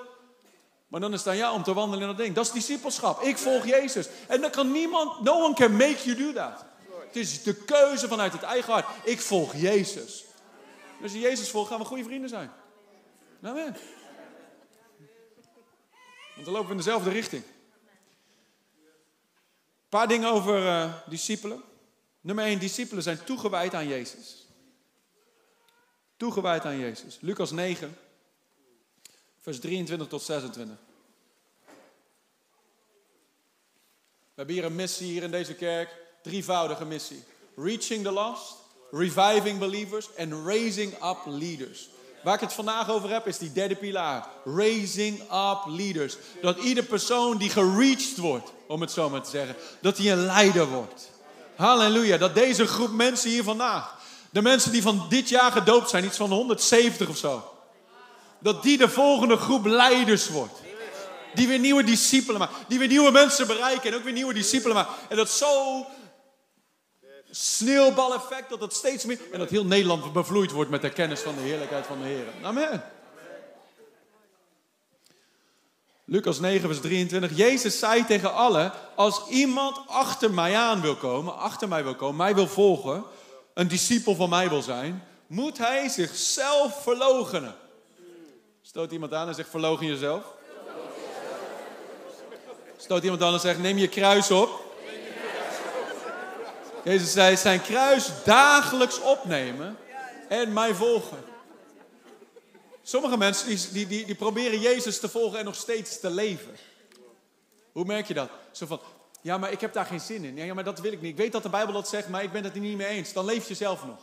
[0.89, 2.35] Maar dan is het aan jou om te wandelen in dat ding.
[2.35, 3.23] Dat is discipelschap.
[3.23, 4.09] Ik volg Jezus.
[4.29, 6.65] En dan kan niemand, no one can make you do that.
[7.09, 8.87] Het is de keuze vanuit het eigen hart.
[9.05, 10.25] Ik volg Jezus.
[11.03, 12.51] als je Jezus volgt, gaan we goede vrienden zijn.
[13.43, 13.77] Amen.
[16.35, 17.43] Want dan lopen we in dezelfde richting.
[19.83, 21.63] Een paar dingen over uh, discipelen.
[22.21, 24.47] Nummer 1, discipelen zijn toegewijd aan Jezus.
[26.17, 27.19] Toegewijd aan Jezus.
[27.21, 27.99] Lucas 9,
[29.39, 30.77] vers 23 tot 26.
[34.39, 36.08] We hebben hier een missie hier in deze kerk.
[36.29, 37.25] Drievoudige missie.
[37.57, 38.55] Reaching the lost,
[38.91, 41.89] reviving believers en raising up leaders.
[42.23, 44.27] Waar ik het vandaag over heb, is die derde pilaar.
[44.45, 46.17] Raising up leaders.
[46.43, 50.25] Dat ieder persoon die gereached wordt, om het zo maar te zeggen, dat hij een
[50.25, 51.11] leider wordt.
[51.57, 52.17] Halleluja.
[52.17, 53.97] Dat deze groep mensen hier vandaag,
[54.31, 57.53] de mensen die van dit jaar gedoopt zijn, iets van 170 of zo,
[58.39, 60.61] dat die de volgende groep leiders wordt.
[61.35, 62.57] Die weer nieuwe discipelen maken.
[62.69, 64.95] Die weer nieuwe mensen bereiken en ook weer nieuwe discipelen maken.
[65.09, 65.87] En dat zo
[67.31, 69.19] sneeuwbaleffect, dat het steeds meer...
[69.33, 72.25] En dat heel Nederland bevloeid wordt met de kennis van de heerlijkheid van de Heer.
[72.43, 72.85] Amen.
[76.05, 77.37] Lucas 9, vers 23.
[77.37, 82.17] Jezus zei tegen allen, als iemand achter mij aan wil komen, achter mij wil komen,
[82.17, 83.05] mij wil volgen,
[83.55, 87.55] een discipel van mij wil zijn, moet hij zichzelf verloochenen.
[88.63, 90.25] Stoot iemand aan en zegt verlogen jezelf.
[92.77, 94.68] Stoot iemand aan en zegt neem je kruis op.
[96.85, 99.77] Jezus zei zijn kruis dagelijks opnemen
[100.29, 101.19] en mij volgen.
[102.83, 106.57] Sommige mensen die, die, die, proberen Jezus te volgen en nog steeds te leven.
[107.73, 108.31] Hoe merk je dat?
[108.51, 108.81] Zo van,
[109.21, 110.37] ja, maar ik heb daar geen zin in.
[110.37, 111.11] Ja, maar dat wil ik niet.
[111.11, 113.13] Ik weet dat de Bijbel dat zegt, maar ik ben het er niet mee eens.
[113.13, 114.01] Dan leef je zelf nog.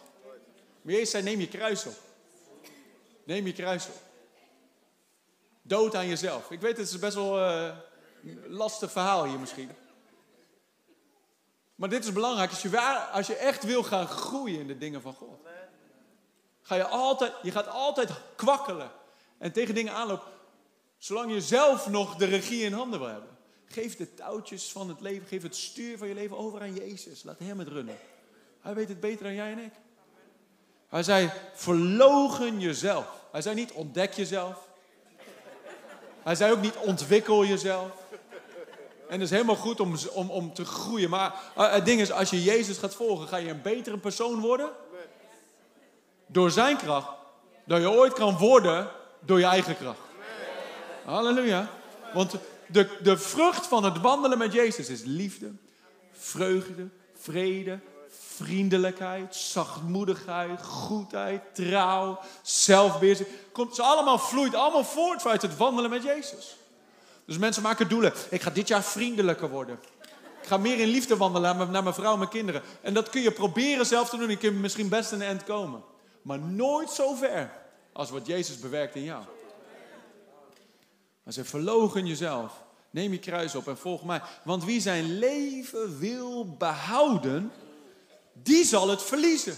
[0.81, 1.95] Maar Jezus zei, neem je kruis op.
[3.23, 4.01] Neem je kruis op.
[5.61, 6.51] Dood aan jezelf.
[6.51, 7.75] Ik weet, het is best wel uh,
[8.25, 9.71] een lastig verhaal hier misschien.
[11.75, 12.49] Maar dit is belangrijk.
[12.49, 12.79] Als je,
[13.11, 15.39] als je echt wil gaan groeien in de dingen van God.
[16.61, 18.91] Ga je altijd, je gaat altijd kwakkelen.
[19.37, 20.31] En tegen dingen aanlopen.
[20.97, 23.37] Zolang je zelf nog de regie in handen wil hebben.
[23.65, 27.23] Geef de touwtjes van het leven, geef het stuur van je leven over aan Jezus.
[27.23, 27.97] Laat hem het runnen.
[28.61, 29.73] Hij weet het beter dan jij en ik.
[30.87, 33.07] Hij zei, verlogen jezelf.
[33.31, 34.67] Hij zei niet, ontdek jezelf.
[36.23, 37.91] Hij zei ook niet, ontwikkel jezelf.
[39.07, 41.09] En het is helemaal goed om, om, om te groeien.
[41.09, 44.39] Maar eh, het ding is, als je Jezus gaat volgen, ga je een betere persoon
[44.39, 44.69] worden.
[46.27, 47.09] Door zijn kracht.
[47.65, 48.89] Dan je ooit kan worden
[49.19, 49.99] door je eigen kracht.
[51.05, 51.69] Halleluja.
[52.13, 52.35] Want
[52.67, 55.51] de, de vrucht van het wandelen met Jezus is liefde,
[56.11, 57.79] vreugde, vrede,
[58.35, 63.27] vriendelijkheid, zachtmoedigheid, goedheid, trouw, zelfbeheersing.
[63.51, 66.55] Komt ze allemaal vloeit allemaal voort uit het wandelen met Jezus.
[67.25, 68.13] Dus mensen maken doelen.
[68.29, 69.79] Ik ga dit jaar vriendelijker worden.
[70.41, 72.61] Ik ga meer in liefde wandelen naar mijn vrouw en mijn kinderen.
[72.81, 74.29] En dat kun je proberen zelf te doen.
[74.29, 75.83] Je kunt misschien best de eind komen.
[76.21, 77.51] Maar nooit zo ver
[77.93, 79.23] als wat Jezus bewerkt in jou.
[81.23, 82.63] Hij zegt, verlogen jezelf.
[82.89, 84.21] Neem je kruis op en volg mij.
[84.43, 87.51] Want wie zijn leven wil behouden,
[88.33, 89.57] die zal het verliezen.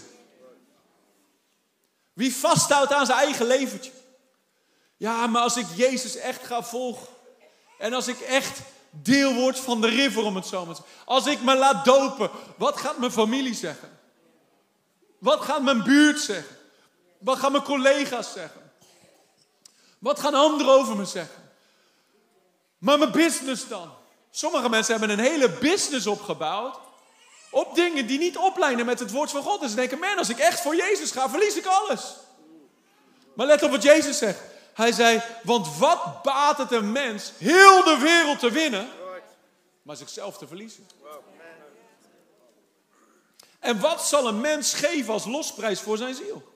[2.12, 3.90] Wie vasthoudt aan zijn eigen leventje.
[4.96, 7.06] Ja, maar als ik Jezus echt ga volgen.
[7.78, 8.60] En als ik echt
[8.90, 11.04] deel word van de river, om het zo maar te zeggen.
[11.06, 13.98] Als ik me laat dopen, wat gaat mijn familie zeggen?
[15.18, 16.56] Wat gaat mijn buurt zeggen?
[17.18, 18.72] Wat gaan mijn collega's zeggen?
[19.98, 21.50] Wat gaan anderen over me zeggen?
[22.78, 23.90] Maar mijn business dan?
[24.30, 26.78] Sommige mensen hebben een hele business opgebouwd
[27.50, 29.62] op dingen die niet oplijnen met het woord van God.
[29.62, 32.00] En ze denken, man, als ik echt voor Jezus ga, verlies ik alles.
[33.34, 34.40] Maar let op wat Jezus zegt.
[34.78, 38.88] Hij zei, want wat baat het een mens heel de wereld te winnen,
[39.82, 40.86] maar zichzelf te verliezen?
[43.58, 46.52] En wat zal een mens geven als losprijs voor zijn ziel?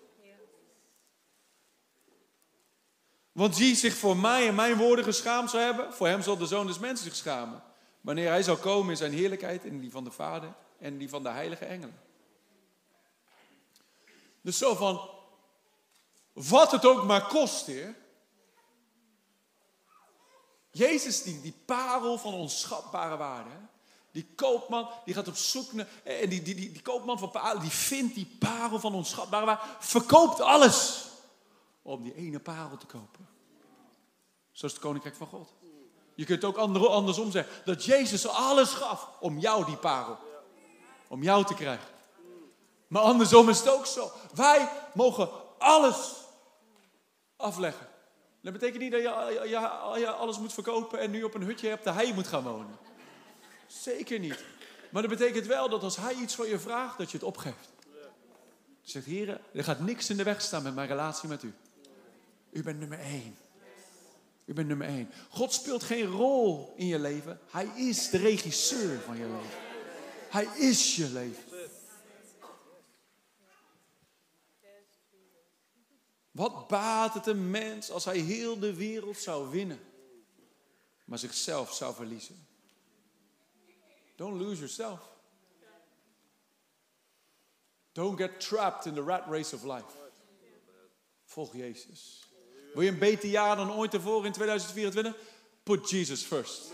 [3.33, 6.47] Want wie zich voor mij en mijn woorden geschaamd zou hebben, voor hem zal de
[6.47, 7.63] zoon des mensen zich schamen.
[8.01, 11.23] Wanneer hij zal komen in zijn heerlijkheid, in die van de Vader en die van
[11.23, 12.01] de heilige engelen.
[14.41, 15.11] Dus zo van,
[16.33, 18.01] wat het ook maar kost, heer.
[20.73, 23.51] Jezus, die, die parel van onschatbare waarde.
[24.11, 27.61] Die koopman, die gaat op zoek naar, en die, die, die, die koopman van parel,
[27.61, 31.05] die vindt die parel van onschatbare waarde, verkoopt alles
[31.83, 33.29] om die ene parel te kopen.
[34.53, 35.53] Zo is het koninkrijk van God.
[36.15, 37.65] Je kunt ook andersom zeggen.
[37.65, 40.19] Dat Jezus alles gaf om jou die parel.
[41.09, 41.89] Om jou te krijgen.
[42.87, 44.11] Maar andersom is het ook zo.
[44.35, 46.13] Wij mogen alles
[47.37, 47.92] afleggen.
[48.43, 49.49] Dat betekent niet dat je,
[49.99, 52.77] je, alles moet verkopen en nu op een hutje hebt de hij moet gaan wonen.
[53.67, 54.45] Zeker niet.
[54.91, 57.71] Maar dat betekent wel dat als hij iets van je vraagt, dat je het opgeeft.
[58.81, 61.55] Je zegt, heren, er gaat niks in de weg staan met mijn relatie met u.
[62.51, 63.37] U bent nummer één.
[64.45, 65.11] U bent nummer één.
[65.29, 67.41] God speelt geen rol in je leven.
[67.51, 69.59] Hij is de regisseur van je leven.
[70.31, 71.52] Hij is je leven.
[76.33, 79.81] Wat baat het een mens als hij heel de wereld zou winnen,
[81.05, 82.47] maar zichzelf zou verliezen?
[84.17, 85.01] Don't lose yourself.
[87.93, 90.01] Don't get trapped in the rat race of life.
[91.25, 92.29] Volg Jezus.
[92.73, 95.17] Wil je een beter jaar dan ooit tevoren in 2024?
[95.63, 96.73] Put Jesus first.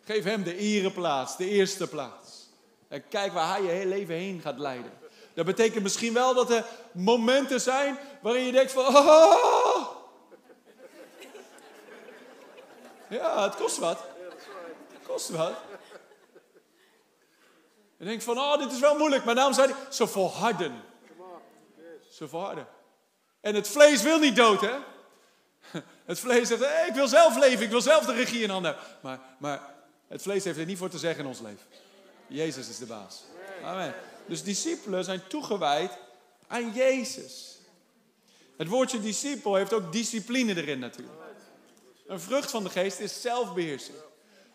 [0.00, 2.48] Geef hem de ereplaats, de eerste plaats.
[2.88, 4.92] En kijk waar hij je hele leven heen gaat leiden.
[5.34, 8.96] Dat betekent misschien wel dat er momenten zijn waarin je denkt van...
[8.96, 10.00] Oh.
[13.08, 13.98] Ja, het kost wat.
[14.92, 15.52] Het kost wat.
[17.98, 19.24] En denk van, oh, dit is wel moeilijk.
[19.24, 20.82] Maar daarom zei hij, ze volharden.
[22.10, 22.66] Ze volharden.
[23.40, 24.74] En het vlees wil niet dood, hè?
[26.04, 28.76] Het vlees zegt, ik wil zelf leven, ik wil zelf de regie in handen.
[29.00, 29.74] Maar, maar
[30.08, 31.66] het vlees heeft er niet voor te zeggen in ons leven.
[32.26, 33.22] Jezus is de baas.
[33.64, 33.94] Amen.
[34.26, 35.98] Dus discipelen zijn toegewijd
[36.46, 37.58] aan Jezus.
[38.56, 41.20] Het woordje discipel heeft ook discipline erin natuurlijk.
[42.06, 43.96] Een vrucht van de geest is zelfbeheersing.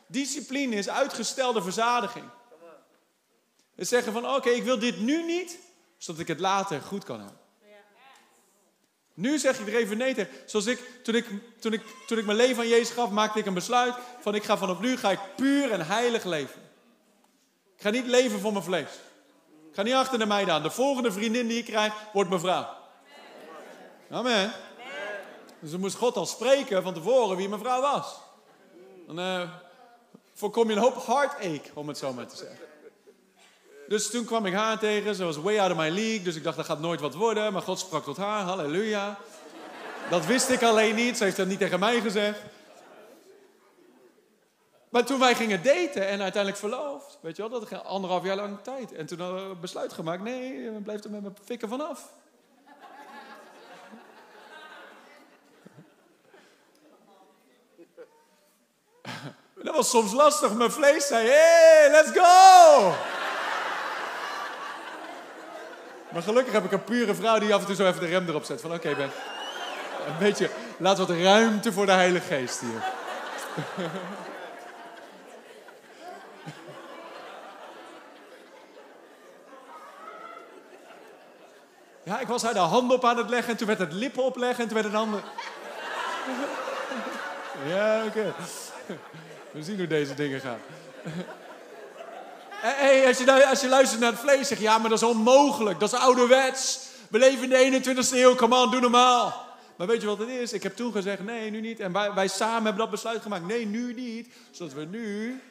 [0.08, 2.26] Discipline is uitgestelde verzadiging.
[3.76, 5.58] Het zeggen van oké, ik wil dit nu niet,
[5.98, 7.40] zodat ik het later goed kan hebben.
[9.14, 10.34] Nu zeg ik er even nee tegen.
[10.46, 11.26] Zoals ik toen, ik,
[11.60, 14.44] toen, ik, toen ik mijn leven aan Jezus gaf, maakte ik een besluit van ik
[14.44, 16.62] ga vanaf nu ga ik puur en heilig leven.
[17.76, 18.90] Ik ga niet leven voor mijn vlees.
[19.78, 20.64] Ga niet achter de meiden aan.
[20.64, 22.68] De volgende vriendin die ik krijg, wordt mijn vrouw.
[24.12, 24.52] Amen.
[25.60, 28.16] Dus dan moest God al spreken van tevoren wie mijn vrouw was.
[29.08, 29.42] Dan uh,
[30.34, 32.58] voorkom je een hoop heartache, om het zo maar te zeggen.
[33.88, 35.16] Dus toen kwam ik haar tegen.
[35.16, 36.22] Ze was way out of my league.
[36.22, 37.54] Dus ik dacht, dat gaat nooit wat worden.
[37.54, 38.44] Maar God sprak tot haar.
[38.44, 39.18] Halleluja.
[40.10, 41.18] Dat wist ik alleen niet.
[41.18, 42.40] Ze heeft dat niet tegen mij gezegd.
[44.90, 47.18] Maar toen wij gingen daten en uiteindelijk verloofd.
[47.22, 48.94] Weet je wel, dat ging anderhalf jaar lang tijd.
[48.94, 50.24] En toen hadden we besluit gemaakt.
[50.24, 52.10] Nee, we blijft er met mijn fikken vanaf.
[59.64, 60.54] Dat was soms lastig.
[60.54, 62.94] Mijn vlees zei, hey, let's go!
[66.10, 68.28] Maar gelukkig heb ik een pure vrouw die af en toe zo even de rem
[68.28, 68.62] erop zet.
[68.62, 69.12] Van oké, Ben.
[70.08, 72.84] Een beetje, laat wat ruimte voor de Heilige Geest hier.
[82.08, 84.24] Ja, ik was haar de hand op aan het leggen en toen werd het lippen
[84.24, 85.24] opleggen en toen werd het handen.
[87.66, 88.34] Ja, oké.
[89.52, 90.60] We zien hoe deze dingen gaan.
[92.50, 95.80] Hey, als, je, als je luistert naar het vlees, zeg ja, maar dat is onmogelijk.
[95.80, 96.80] Dat is ouderwets.
[97.10, 99.46] We leven in de 21ste eeuw, come on, doe normaal.
[99.76, 100.54] Maar weet je wat het is?
[100.54, 101.80] Ik heb toen gezegd, nee, nu niet.
[101.80, 103.46] En wij, wij samen hebben dat besluit gemaakt.
[103.46, 104.34] Nee, nu niet.
[104.52, 105.42] Zodat we nu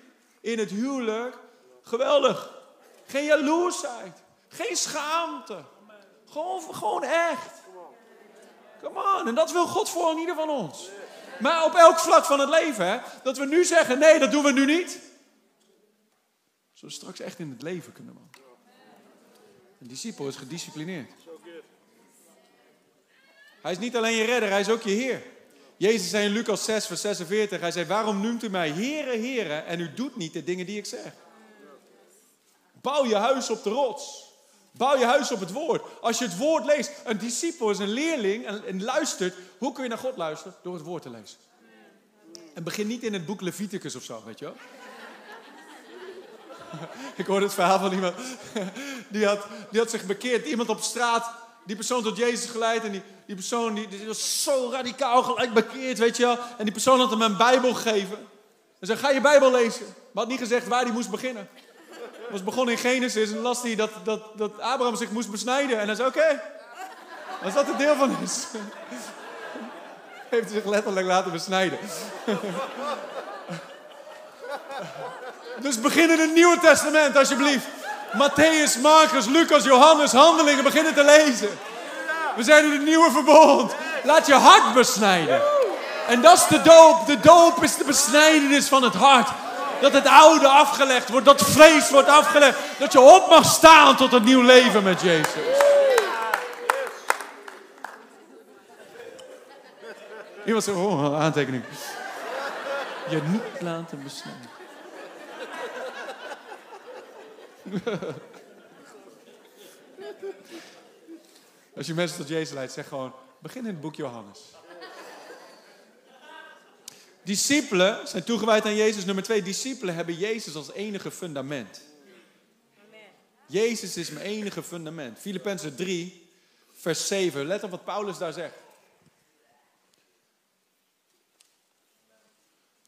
[0.40, 1.38] in het huwelijk,
[1.82, 2.50] geweldig,
[3.06, 5.56] geen jaloersheid, geen schaamte.
[6.30, 7.52] Gewoon, gewoon echt.
[8.82, 9.28] Come on.
[9.28, 10.90] En dat wil God voor in ieder van ons.
[11.40, 14.44] Maar op elk vlak van het leven, hè, dat we nu zeggen, nee, dat doen
[14.44, 15.00] we nu niet.
[16.72, 18.30] Zodat we straks echt in het leven kunnen man.
[19.80, 21.10] Een discipel is gedisciplineerd.
[23.62, 25.22] Hij is niet alleen je redder, hij is ook je Heer.
[25.76, 29.54] Jezus zei in Lucas 6, vers 46, hij zei, waarom noemt u mij Heere, Heere
[29.54, 31.12] en u doet niet de dingen die ik zeg?
[32.80, 34.25] Bouw je huis op de rots.
[34.76, 35.82] Bouw je huis op het woord.
[36.00, 39.34] Als je het woord leest, een discipel is een leerling en, en luistert.
[39.58, 40.54] Hoe kun je naar God luisteren?
[40.62, 41.38] Door het woord te lezen.
[42.54, 44.54] En begin niet in het boek Leviticus of zo, weet je wel.
[47.16, 48.14] Ik hoorde het verhaal van iemand.
[49.08, 50.46] Die had, die had zich bekeerd.
[50.46, 51.30] Iemand op straat.
[51.64, 52.84] Die persoon tot Jezus geleid.
[52.84, 56.38] En die, die persoon die, was zo radicaal gelijk bekeerd, weet je wel.
[56.58, 58.18] En die persoon had hem een Bijbel gegeven.
[58.80, 59.86] En zei, ga je Bijbel lezen.
[59.86, 61.48] Maar had niet gezegd waar hij moest beginnen.
[62.30, 65.80] Was begonnen in Genesis en las hij dat, dat, dat Abraham zich moest besnijden.
[65.80, 66.40] En hij zei, oké.
[67.42, 68.46] Als dat het deel van is.
[70.30, 71.78] Heeft hij zich letterlijk laten besnijden.
[75.60, 77.66] Dus begin in het Nieuwe Testament, alsjeblieft.
[78.12, 81.48] Matthäus, Marcus, Lucas, Johannes, Handelingen, beginnen te lezen.
[82.36, 83.74] We zijn in het nieuwe verbond.
[84.04, 85.42] Laat je hart besnijden.
[86.08, 87.06] En dat is de doop.
[87.06, 89.28] De doop is de besnijdenis van het hart.
[89.80, 92.58] Dat het oude afgelegd wordt, dat vlees wordt afgelegd.
[92.78, 95.64] Dat je op mag staan tot een nieuw leven met Jezus.
[100.44, 101.64] Iemand zegt, oh, aantekening.
[103.08, 104.50] Je niet laten besnijden.
[111.76, 114.40] Als je mensen tot Jezus leidt, zeg gewoon, begin in het boek Johannes.
[117.26, 119.04] Discipelen zijn toegewijd aan Jezus.
[119.04, 121.80] Nummer twee, discipelen hebben Jezus als enige fundament.
[123.46, 125.18] Jezus is mijn enige fundament.
[125.18, 126.30] Filippenzen 3,
[126.72, 127.46] vers 7.
[127.46, 128.54] Let op wat Paulus daar zegt.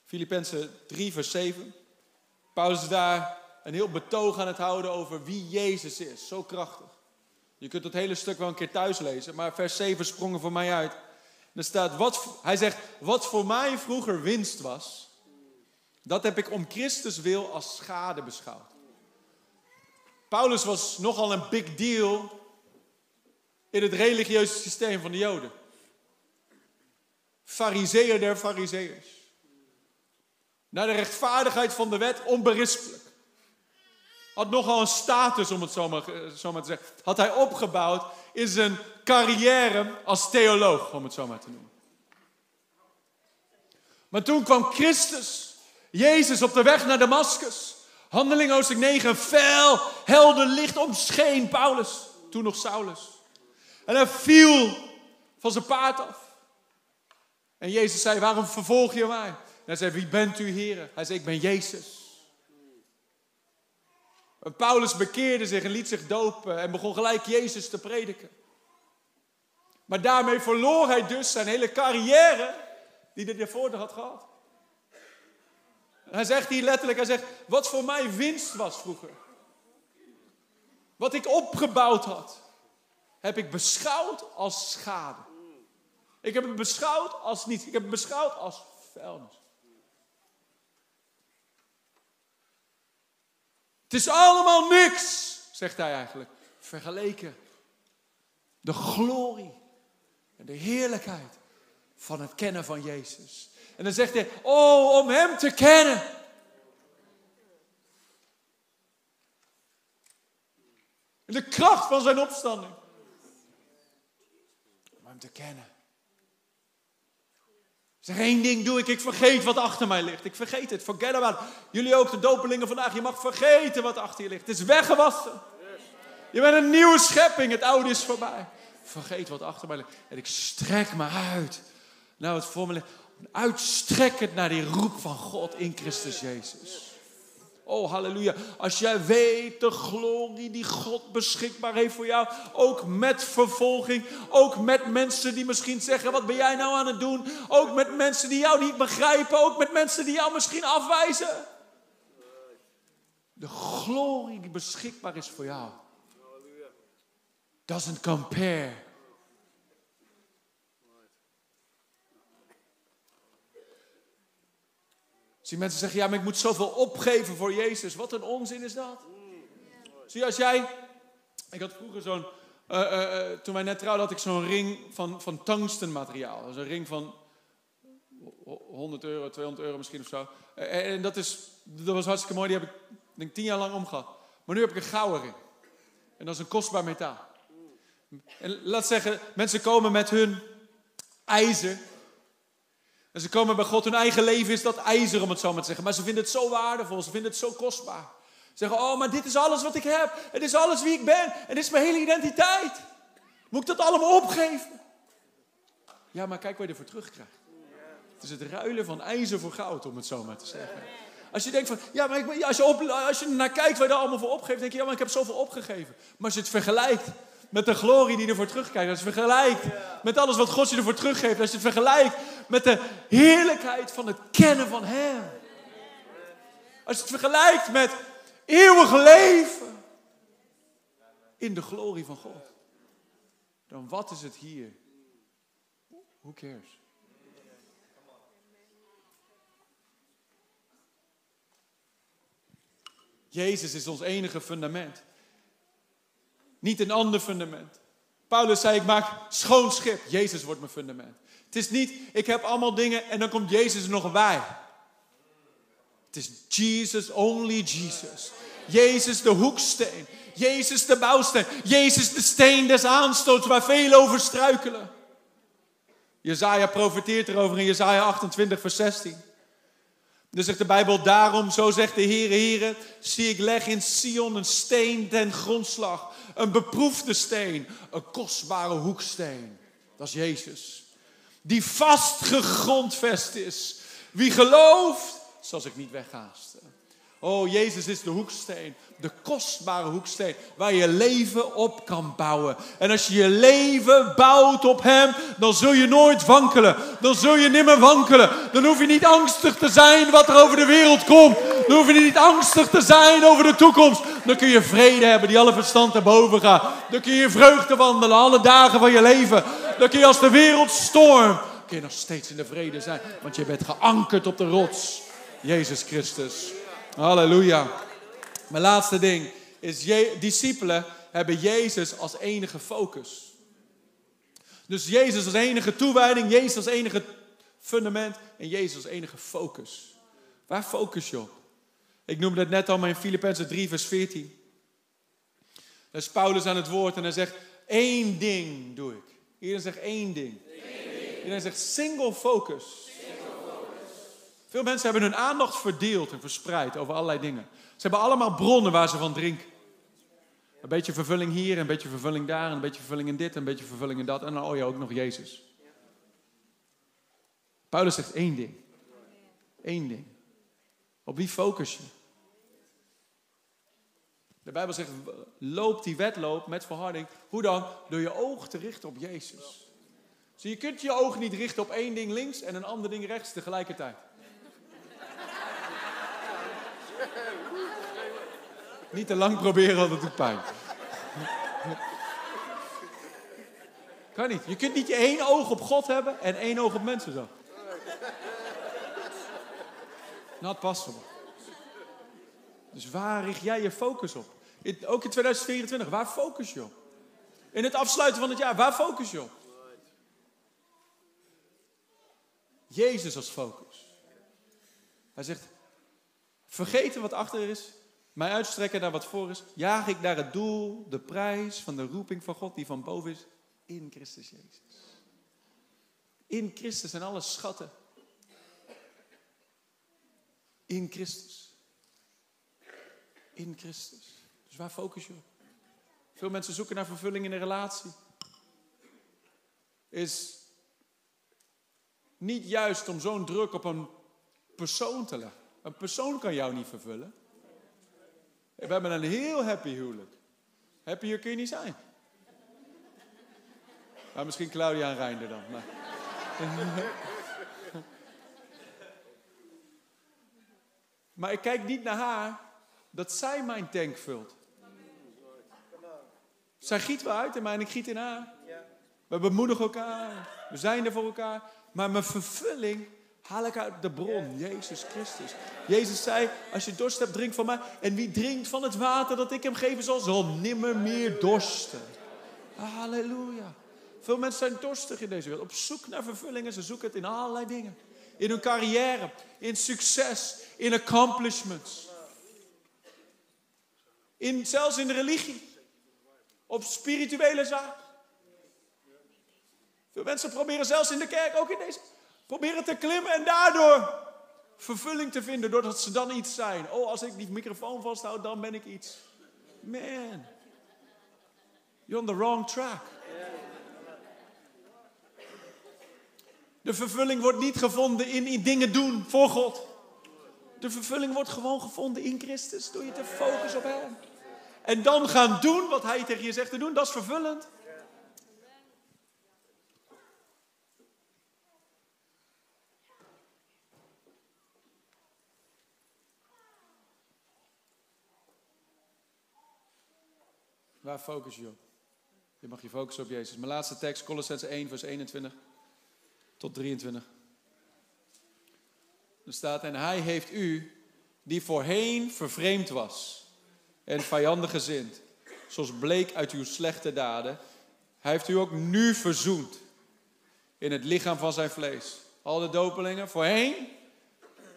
[0.05, 1.74] Filippenzen 3, vers 7.
[2.55, 6.28] Paulus is daar een heel betoog aan het houden over wie Jezus is.
[6.28, 6.91] Zo krachtig.
[7.57, 10.41] Je kunt het hele stuk wel een keer thuis lezen, maar vers 7 sprong er
[10.41, 10.93] voor mij uit.
[11.96, 15.09] Wat, hij zegt, wat voor mij vroeger winst was,
[16.02, 18.70] dat heb ik om Christus wil als schade beschouwd.
[20.28, 22.40] Paulus was nogal een big deal
[23.70, 25.50] in het religieuze systeem van de Joden.
[27.44, 29.06] Fariseer der Fariseërs.
[30.68, 33.02] Naar de rechtvaardigheid van de wet onberispelijk.
[34.34, 37.32] had nogal een status, om het zo maar, eh, zo maar te zeggen, had hij
[37.32, 38.04] opgebouwd
[38.39, 41.70] in zijn carrière als theoloog, om het zo maar te noemen.
[44.09, 45.55] Maar toen kwam Christus,
[45.91, 47.76] Jezus, op de weg naar Damascus.
[48.09, 51.89] Handeling hoofdstuk 9, fel, helder licht omscheen Paulus,
[52.30, 53.01] toen nog Saulus.
[53.84, 54.76] En hij viel
[55.39, 56.18] van zijn paard af.
[57.59, 59.34] En Jezus zei, waarom vervolg je mij?
[59.64, 60.91] Hij zei, wie bent u, heren?
[60.95, 61.97] Hij zei, ik ben Jezus.
[64.57, 68.28] Paulus bekeerde zich en liet zich dopen en begon gelijk Jezus te prediken.
[69.84, 72.55] Maar daarmee verloor hij dus zijn hele carrière
[73.14, 74.26] die hij ervoor had gehad.
[76.11, 79.11] Hij zegt hier letterlijk, hij zegt, wat voor mij winst was vroeger.
[80.96, 82.40] Wat ik opgebouwd had,
[83.20, 85.20] heb ik beschouwd als schade.
[86.20, 87.66] Ik heb het beschouwd als niets.
[87.66, 89.40] Ik heb het beschouwd als vuilnis.
[93.89, 97.36] Het is allemaal niks, zegt hij eigenlijk, vergeleken.
[98.61, 99.55] De glorie
[100.36, 101.39] en de heerlijkheid
[101.97, 103.51] van het kennen van Jezus.
[103.76, 106.03] En dan zegt hij, oh, om Hem te kennen.
[111.24, 112.74] En de kracht van zijn opstanding.
[114.99, 115.78] Om Hem te kennen.
[118.09, 120.24] Zeg ding doe ik, ik vergeet wat achter mij ligt.
[120.24, 121.46] Ik vergeet het, forget about it.
[121.70, 124.46] Jullie ook, de dopelingen vandaag, je mag vergeten wat achter je ligt.
[124.46, 125.32] Het is weggewassen.
[126.30, 128.46] Je bent een nieuwe schepping, het oude is voorbij.
[128.82, 129.88] Vergeet wat achter mij ligt.
[130.09, 131.62] En ik strek me uit.
[132.16, 132.86] Nou, het voor me ligt.
[133.32, 136.88] Uitstrekkend naar die roep van God in Christus Jezus.
[137.68, 138.34] Oh, halleluja.
[138.56, 142.28] Als jij weet de glorie die God beschikbaar heeft voor jou.
[142.52, 144.04] Ook met vervolging.
[144.28, 147.24] Ook met mensen die misschien zeggen, wat ben jij nou aan het doen?
[147.48, 149.38] Ook met mensen die jou niet begrijpen.
[149.38, 151.46] Ook met mensen die jou misschien afwijzen.
[153.32, 155.68] De glorie die beschikbaar is voor jou.
[157.64, 158.72] Doesn't compare.
[165.49, 167.94] Zie mensen zeggen, ja, maar ik moet zoveel opgeven voor Jezus.
[167.94, 168.99] Wat een onzin is dat?
[170.07, 170.68] Zie, als jij...
[171.51, 172.24] Ik had vroeger zo'n...
[172.68, 176.40] Uh, uh, uh, toen wij net trouwden had ik zo'n ring van, van tungstenmateriaal.
[176.40, 177.14] Dat is een ring van
[178.70, 180.28] 100 euro, 200 euro misschien of zo.
[180.55, 182.49] en dat, is, dat was hartstikke mooi.
[182.49, 182.74] Die heb ik
[183.14, 184.07] denk tien jaar lang omgehad.
[184.44, 185.34] Maar nu heb ik een gouden ring.
[186.16, 187.26] En dat is een kostbaar metaal.
[188.38, 190.42] En laat zeggen, mensen komen met hun
[191.24, 191.78] ijzer
[193.12, 195.61] en ze komen bij God, hun eigen leven is dat ijzer om het zo maar
[195.61, 195.84] te zeggen.
[195.84, 198.09] Maar ze vinden het zo waardevol, ze vinden het zo kostbaar.
[198.32, 200.12] Ze zeggen, oh, maar dit is alles wat ik heb.
[200.32, 201.32] Het is alles wie ik ben.
[201.48, 202.72] En dit is mijn hele identiteit.
[203.48, 204.80] Moet ik dat allemaal opgeven?
[206.11, 207.38] Ja, maar kijk waar je ervoor terugkrijgt.
[208.14, 210.82] Het is het ruilen van ijzer voor goud, om het zo maar te zeggen.
[211.32, 213.92] Als je denkt van, ja, maar ik, als, je als je naar kijkt waar je
[213.92, 215.94] er allemaal voor opgeeft, denk je, ja, maar ik heb zoveel opgegeven.
[215.98, 217.09] Maar als je het vergelijkt
[217.49, 218.90] met de glorie die ervoor terugkijkt.
[218.90, 219.64] Als je vergelijkt
[220.03, 221.40] met alles wat God je ervoor teruggeeft.
[221.40, 222.16] Als je het vergelijkt
[222.49, 225.22] met de heerlijkheid van het kennen van Hem.
[226.84, 227.90] Als je het vergelijkt met
[228.44, 229.84] eeuwig leven
[231.36, 232.53] in de glorie van God.
[233.68, 234.76] Dan wat is het hier?
[236.20, 236.78] Who cares?
[243.28, 245.03] Jezus is ons enige fundament.
[246.59, 247.80] Niet een ander fundament.
[248.28, 250.00] Paulus zei, ik maak schoon schip.
[250.09, 251.16] Jezus wordt mijn fundament.
[251.44, 254.42] Het is niet, ik heb allemaal dingen en dan komt Jezus nog bij.
[256.06, 258.30] Het is Jesus, only Jesus.
[258.66, 260.06] Jezus de hoeksteen.
[260.34, 261.44] Jezus de bouwsteen.
[261.64, 264.90] Jezus de steen des aanstoots waar velen over struikelen.
[266.20, 269.16] Jezaja profeteert erover in Jezaja 28 vers 16.
[270.39, 274.36] Dus zegt de Bijbel, daarom, zo zegt de Heere, Heere, zie ik leg in Sion
[274.36, 279.59] een steen ten grondslag een beproefde steen, een kostbare hoeksteen.
[279.97, 280.84] Dat is Jezus.
[281.43, 283.76] Die vast gegrondvest is.
[284.11, 286.61] Wie gelooft, zal zich niet weghaasten.
[287.18, 292.57] Oh, Jezus is de hoeksteen, de kostbare hoeksteen, waar je leven op kan bouwen.
[292.78, 296.76] En als je je leven bouwt op Hem, dan zul je nooit wankelen.
[297.01, 298.30] Dan zul je nimmer wankelen.
[298.53, 301.36] Dan hoef je niet angstig te zijn wat er over de wereld komt.
[301.66, 304.01] Dan hoef je niet angstig te zijn over de toekomst.
[304.24, 306.64] Dan kun je vrede hebben die alle verstand erboven gaat.
[306.90, 309.44] Dan kun je vreugde wandelen alle dagen van je leven.
[309.78, 313.01] Dan kun je als de wereld stormt, kun je nog steeds in de vrede zijn.
[313.22, 315.01] Want je bent geankerd op de rots,
[315.40, 316.34] Jezus Christus.
[316.96, 317.66] Halleluja.
[318.49, 323.32] Mijn laatste ding is, je, discipelen hebben Jezus als enige focus.
[324.66, 327.05] Dus Jezus als enige toewijding, Jezus als enige
[327.61, 329.96] fundament en Jezus als enige focus.
[330.46, 331.30] Waar focus je op?
[332.05, 334.38] Ik noemde het net al, maar in Filippenzen 3, vers 14.
[335.90, 337.34] Daar is Paulus aan het woord en hij zegt,
[337.66, 339.14] één ding doe ik.
[339.38, 340.38] Iedereen zegt één ding.
[341.16, 342.64] Iedereen zegt single focus.
[344.49, 347.49] Veel mensen hebben hun aandacht verdeeld en verspreid over allerlei dingen.
[347.53, 349.46] Ze hebben allemaal bronnen waar ze van drinken.
[350.62, 353.64] Een beetje vervulling hier, een beetje vervulling daar, een beetje vervulling in dit, een beetje
[353.64, 354.22] vervulling in dat.
[354.22, 355.42] En dan oh ja, ook nog Jezus.
[357.68, 358.55] Paulus zegt één ding.
[359.62, 360.05] Eén ding.
[361.05, 361.82] Op wie focus je?
[364.42, 364.90] De Bijbel zegt,
[365.38, 367.07] loop die wedloop met verharding.
[367.28, 367.66] Hoe dan?
[367.88, 369.70] Door je oog te richten op Jezus.
[370.34, 373.07] Dus je kunt je oog niet richten op één ding links en een ander ding
[373.07, 373.96] rechts tegelijkertijd.
[378.90, 380.38] Niet te lang proberen, want doet pijn.
[384.12, 384.42] Kan niet.
[384.46, 387.28] Je kunt niet je één oog op God hebben en één oog op mensen zo.
[390.38, 391.01] Not possible.
[392.70, 394.36] Dus waar richt jij je focus op?
[394.86, 396.72] ook in 2024, waar focus je op?
[397.51, 399.30] In het afsluiten van het jaar, waar focus je op?
[402.66, 403.86] Jezus als focus.
[405.14, 405.42] Hij zegt,
[406.49, 407.72] vergeten wat achter is,
[408.12, 411.86] mij uitstrekken naar wat voor is, jaag ik naar het doel, de prijs van de
[411.86, 413.26] roeping van God die van boven is,
[413.64, 414.61] in Christus Jezus.
[416.26, 417.70] In Christus en alle schatten.
[420.66, 421.57] In Christus.
[423.32, 424.22] In Christus.
[424.46, 425.24] Dus waar focus je op?
[426.14, 427.90] Veel mensen zoeken naar vervulling in een relatie.
[429.88, 430.38] Is
[432.16, 433.88] niet juist om zo'n druk op een
[434.57, 435.38] persoon te leggen.
[435.68, 437.14] Een persoon kan jou niet vervullen.
[438.54, 440.16] We hebben een heel happy huwelijk.
[440.84, 441.74] Happier kun je niet zijn.
[444.14, 445.42] Nou, misschien Claudia en Reinder dan.
[445.50, 445.62] Maar.
[451.20, 452.40] maar ik kijk niet naar haar
[452.90, 454.36] dat zij mijn tank vult.
[456.58, 458.34] Zij giet wel uit in mij en ik giet in haar.
[459.06, 460.28] We bemoedigen elkaar.
[460.50, 461.42] We zijn er voor elkaar.
[461.72, 462.88] Maar mijn vervulling
[463.29, 465.35] haal ik uit de bron, Jezus Christus.
[465.66, 467.61] Jezus zei, als je dorst hebt, drink van mij.
[467.81, 471.81] En wie drinkt van het water dat ik hem geven zal, zal nimmer meer dorsten.
[472.55, 473.55] Halleluja.
[474.01, 475.45] Veel mensen zijn dorstig in deze wereld.
[475.45, 476.53] Op zoek naar vervullingen.
[476.53, 477.76] Ze zoeken het in allerlei dingen.
[478.16, 481.89] In hun carrière, in succes, in accomplishments.
[484.16, 485.49] In, zelfs in de religie.
[486.47, 487.85] Op spirituele zaken.
[489.93, 491.79] Veel mensen proberen zelfs in de kerk, ook in deze,
[492.29, 494.07] proberen te klimmen en daardoor
[494.57, 496.70] vervulling te vinden, doordat ze dan iets zijn.
[496.70, 498.99] Oh, als ik die microfoon vasthoud, dan ben ik iets.
[499.61, 500.24] Man,
[501.85, 502.83] you're on the wrong track.
[506.62, 509.66] De vervulling wordt niet gevonden in, in dingen doen voor God.
[510.61, 513.97] De vervulling wordt gewoon gevonden in Christus door je te focussen op Hem.
[514.62, 517.49] En dan gaan doen wat Hij tegen je zegt te doen, dat is vervullend.
[530.89, 531.59] Waar focus je op?
[532.39, 533.36] Je mag je focussen op Jezus.
[533.36, 535.32] Mijn laatste tekst, Colossens 1, vers 21
[536.36, 537.09] tot 23.
[539.26, 540.72] Er staat, en hij heeft u,
[541.22, 543.26] die voorheen vervreemd was
[543.84, 545.01] en vijandig gezind,
[545.49, 547.39] zoals bleek uit uw slechte daden,
[547.99, 549.59] hij heeft u ook nu verzoend
[550.59, 551.97] in het lichaam van zijn vlees.
[552.22, 553.55] Al de dopelingen, voorheen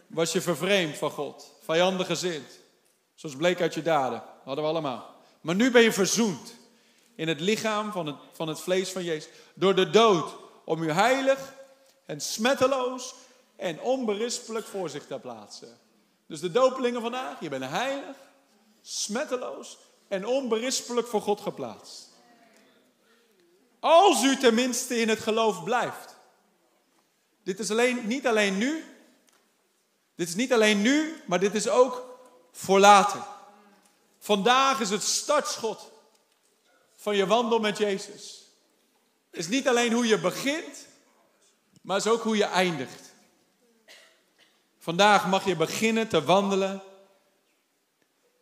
[0.08, 2.60] was je vervreemd van God, vijandig gezind,
[3.16, 5.11] zoals bleek uit je daden, hadden we allemaal.
[5.42, 6.54] Maar nu ben je verzoend
[7.16, 10.36] in het lichaam van het, van het vlees van Jezus, door de dood,
[10.66, 11.54] om u heilig
[12.06, 13.16] en smetteloos
[13.56, 15.80] en onberispelijk voor zich te plaatsen.
[16.28, 18.16] Dus de dopelingen vandaag, je bent heilig,
[18.82, 19.78] smetteloos
[20.08, 22.10] en onberispelijk voor God geplaatst.
[23.80, 26.16] Als u tenminste in het geloof blijft.
[27.44, 28.84] Dit is alleen, niet alleen nu.
[30.16, 32.18] Dit is niet alleen nu, maar dit is ook
[32.52, 33.24] voor later.
[34.24, 35.92] Vandaag is het startschot
[36.96, 38.42] van je wandel met Jezus.
[39.32, 40.88] Is niet alleen hoe je begint,
[41.82, 43.14] maar is ook hoe je eindigt.
[44.80, 46.82] Vandaag mag je beginnen te wandelen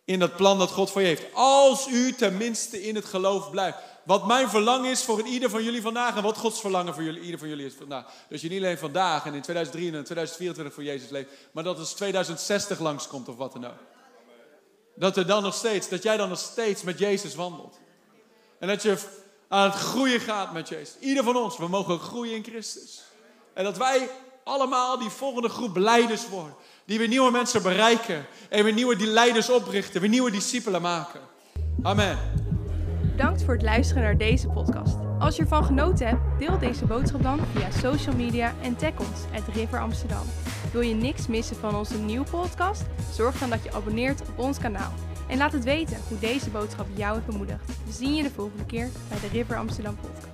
[0.06, 1.34] in dat plan dat God voor je heeft.
[1.34, 3.78] Als u tenminste in het geloof blijft.
[4.04, 7.22] Wat mijn verlangen is voor ieder van jullie vandaag en wat Gods verlangen voor jullie,
[7.22, 8.06] ieder van jullie is vandaag.
[8.30, 11.78] Dus je niet alleen vandaag en in 2023 en 2024 voor Jezus leeft, maar dat
[11.78, 13.89] het 2060 langskomt of wat dan ook.
[15.00, 17.80] Dat er dan nog steeds, dat jij dan nog steeds met Jezus wandelt.
[18.60, 18.98] En dat je
[19.48, 20.96] aan het groeien gaat met Jezus.
[21.00, 23.02] Ieder van ons, we mogen groeien in Christus.
[23.54, 24.10] En dat wij
[24.44, 26.56] allemaal die volgende groep leiders worden.
[26.86, 28.26] Die weer nieuwe mensen bereiken.
[28.50, 30.02] En weer nieuwe die leiders oprichten.
[30.02, 31.22] Weer nieuwe discipelen maken.
[31.84, 32.18] Amen.
[33.02, 34.96] Bedankt voor het luisteren naar deze podcast.
[35.20, 39.20] Als je ervan genoten hebt, deel deze boodschap dan via social media en tag ons
[39.36, 40.26] at River Amsterdam.
[40.72, 42.86] Wil je niks missen van onze nieuwe podcast?
[43.14, 44.92] Zorg dan dat je abonneert op ons kanaal.
[45.28, 47.66] En laat het weten hoe deze boodschap jou heeft bemoedigd.
[47.86, 50.29] We zien je de volgende keer bij de River Amsterdam podcast.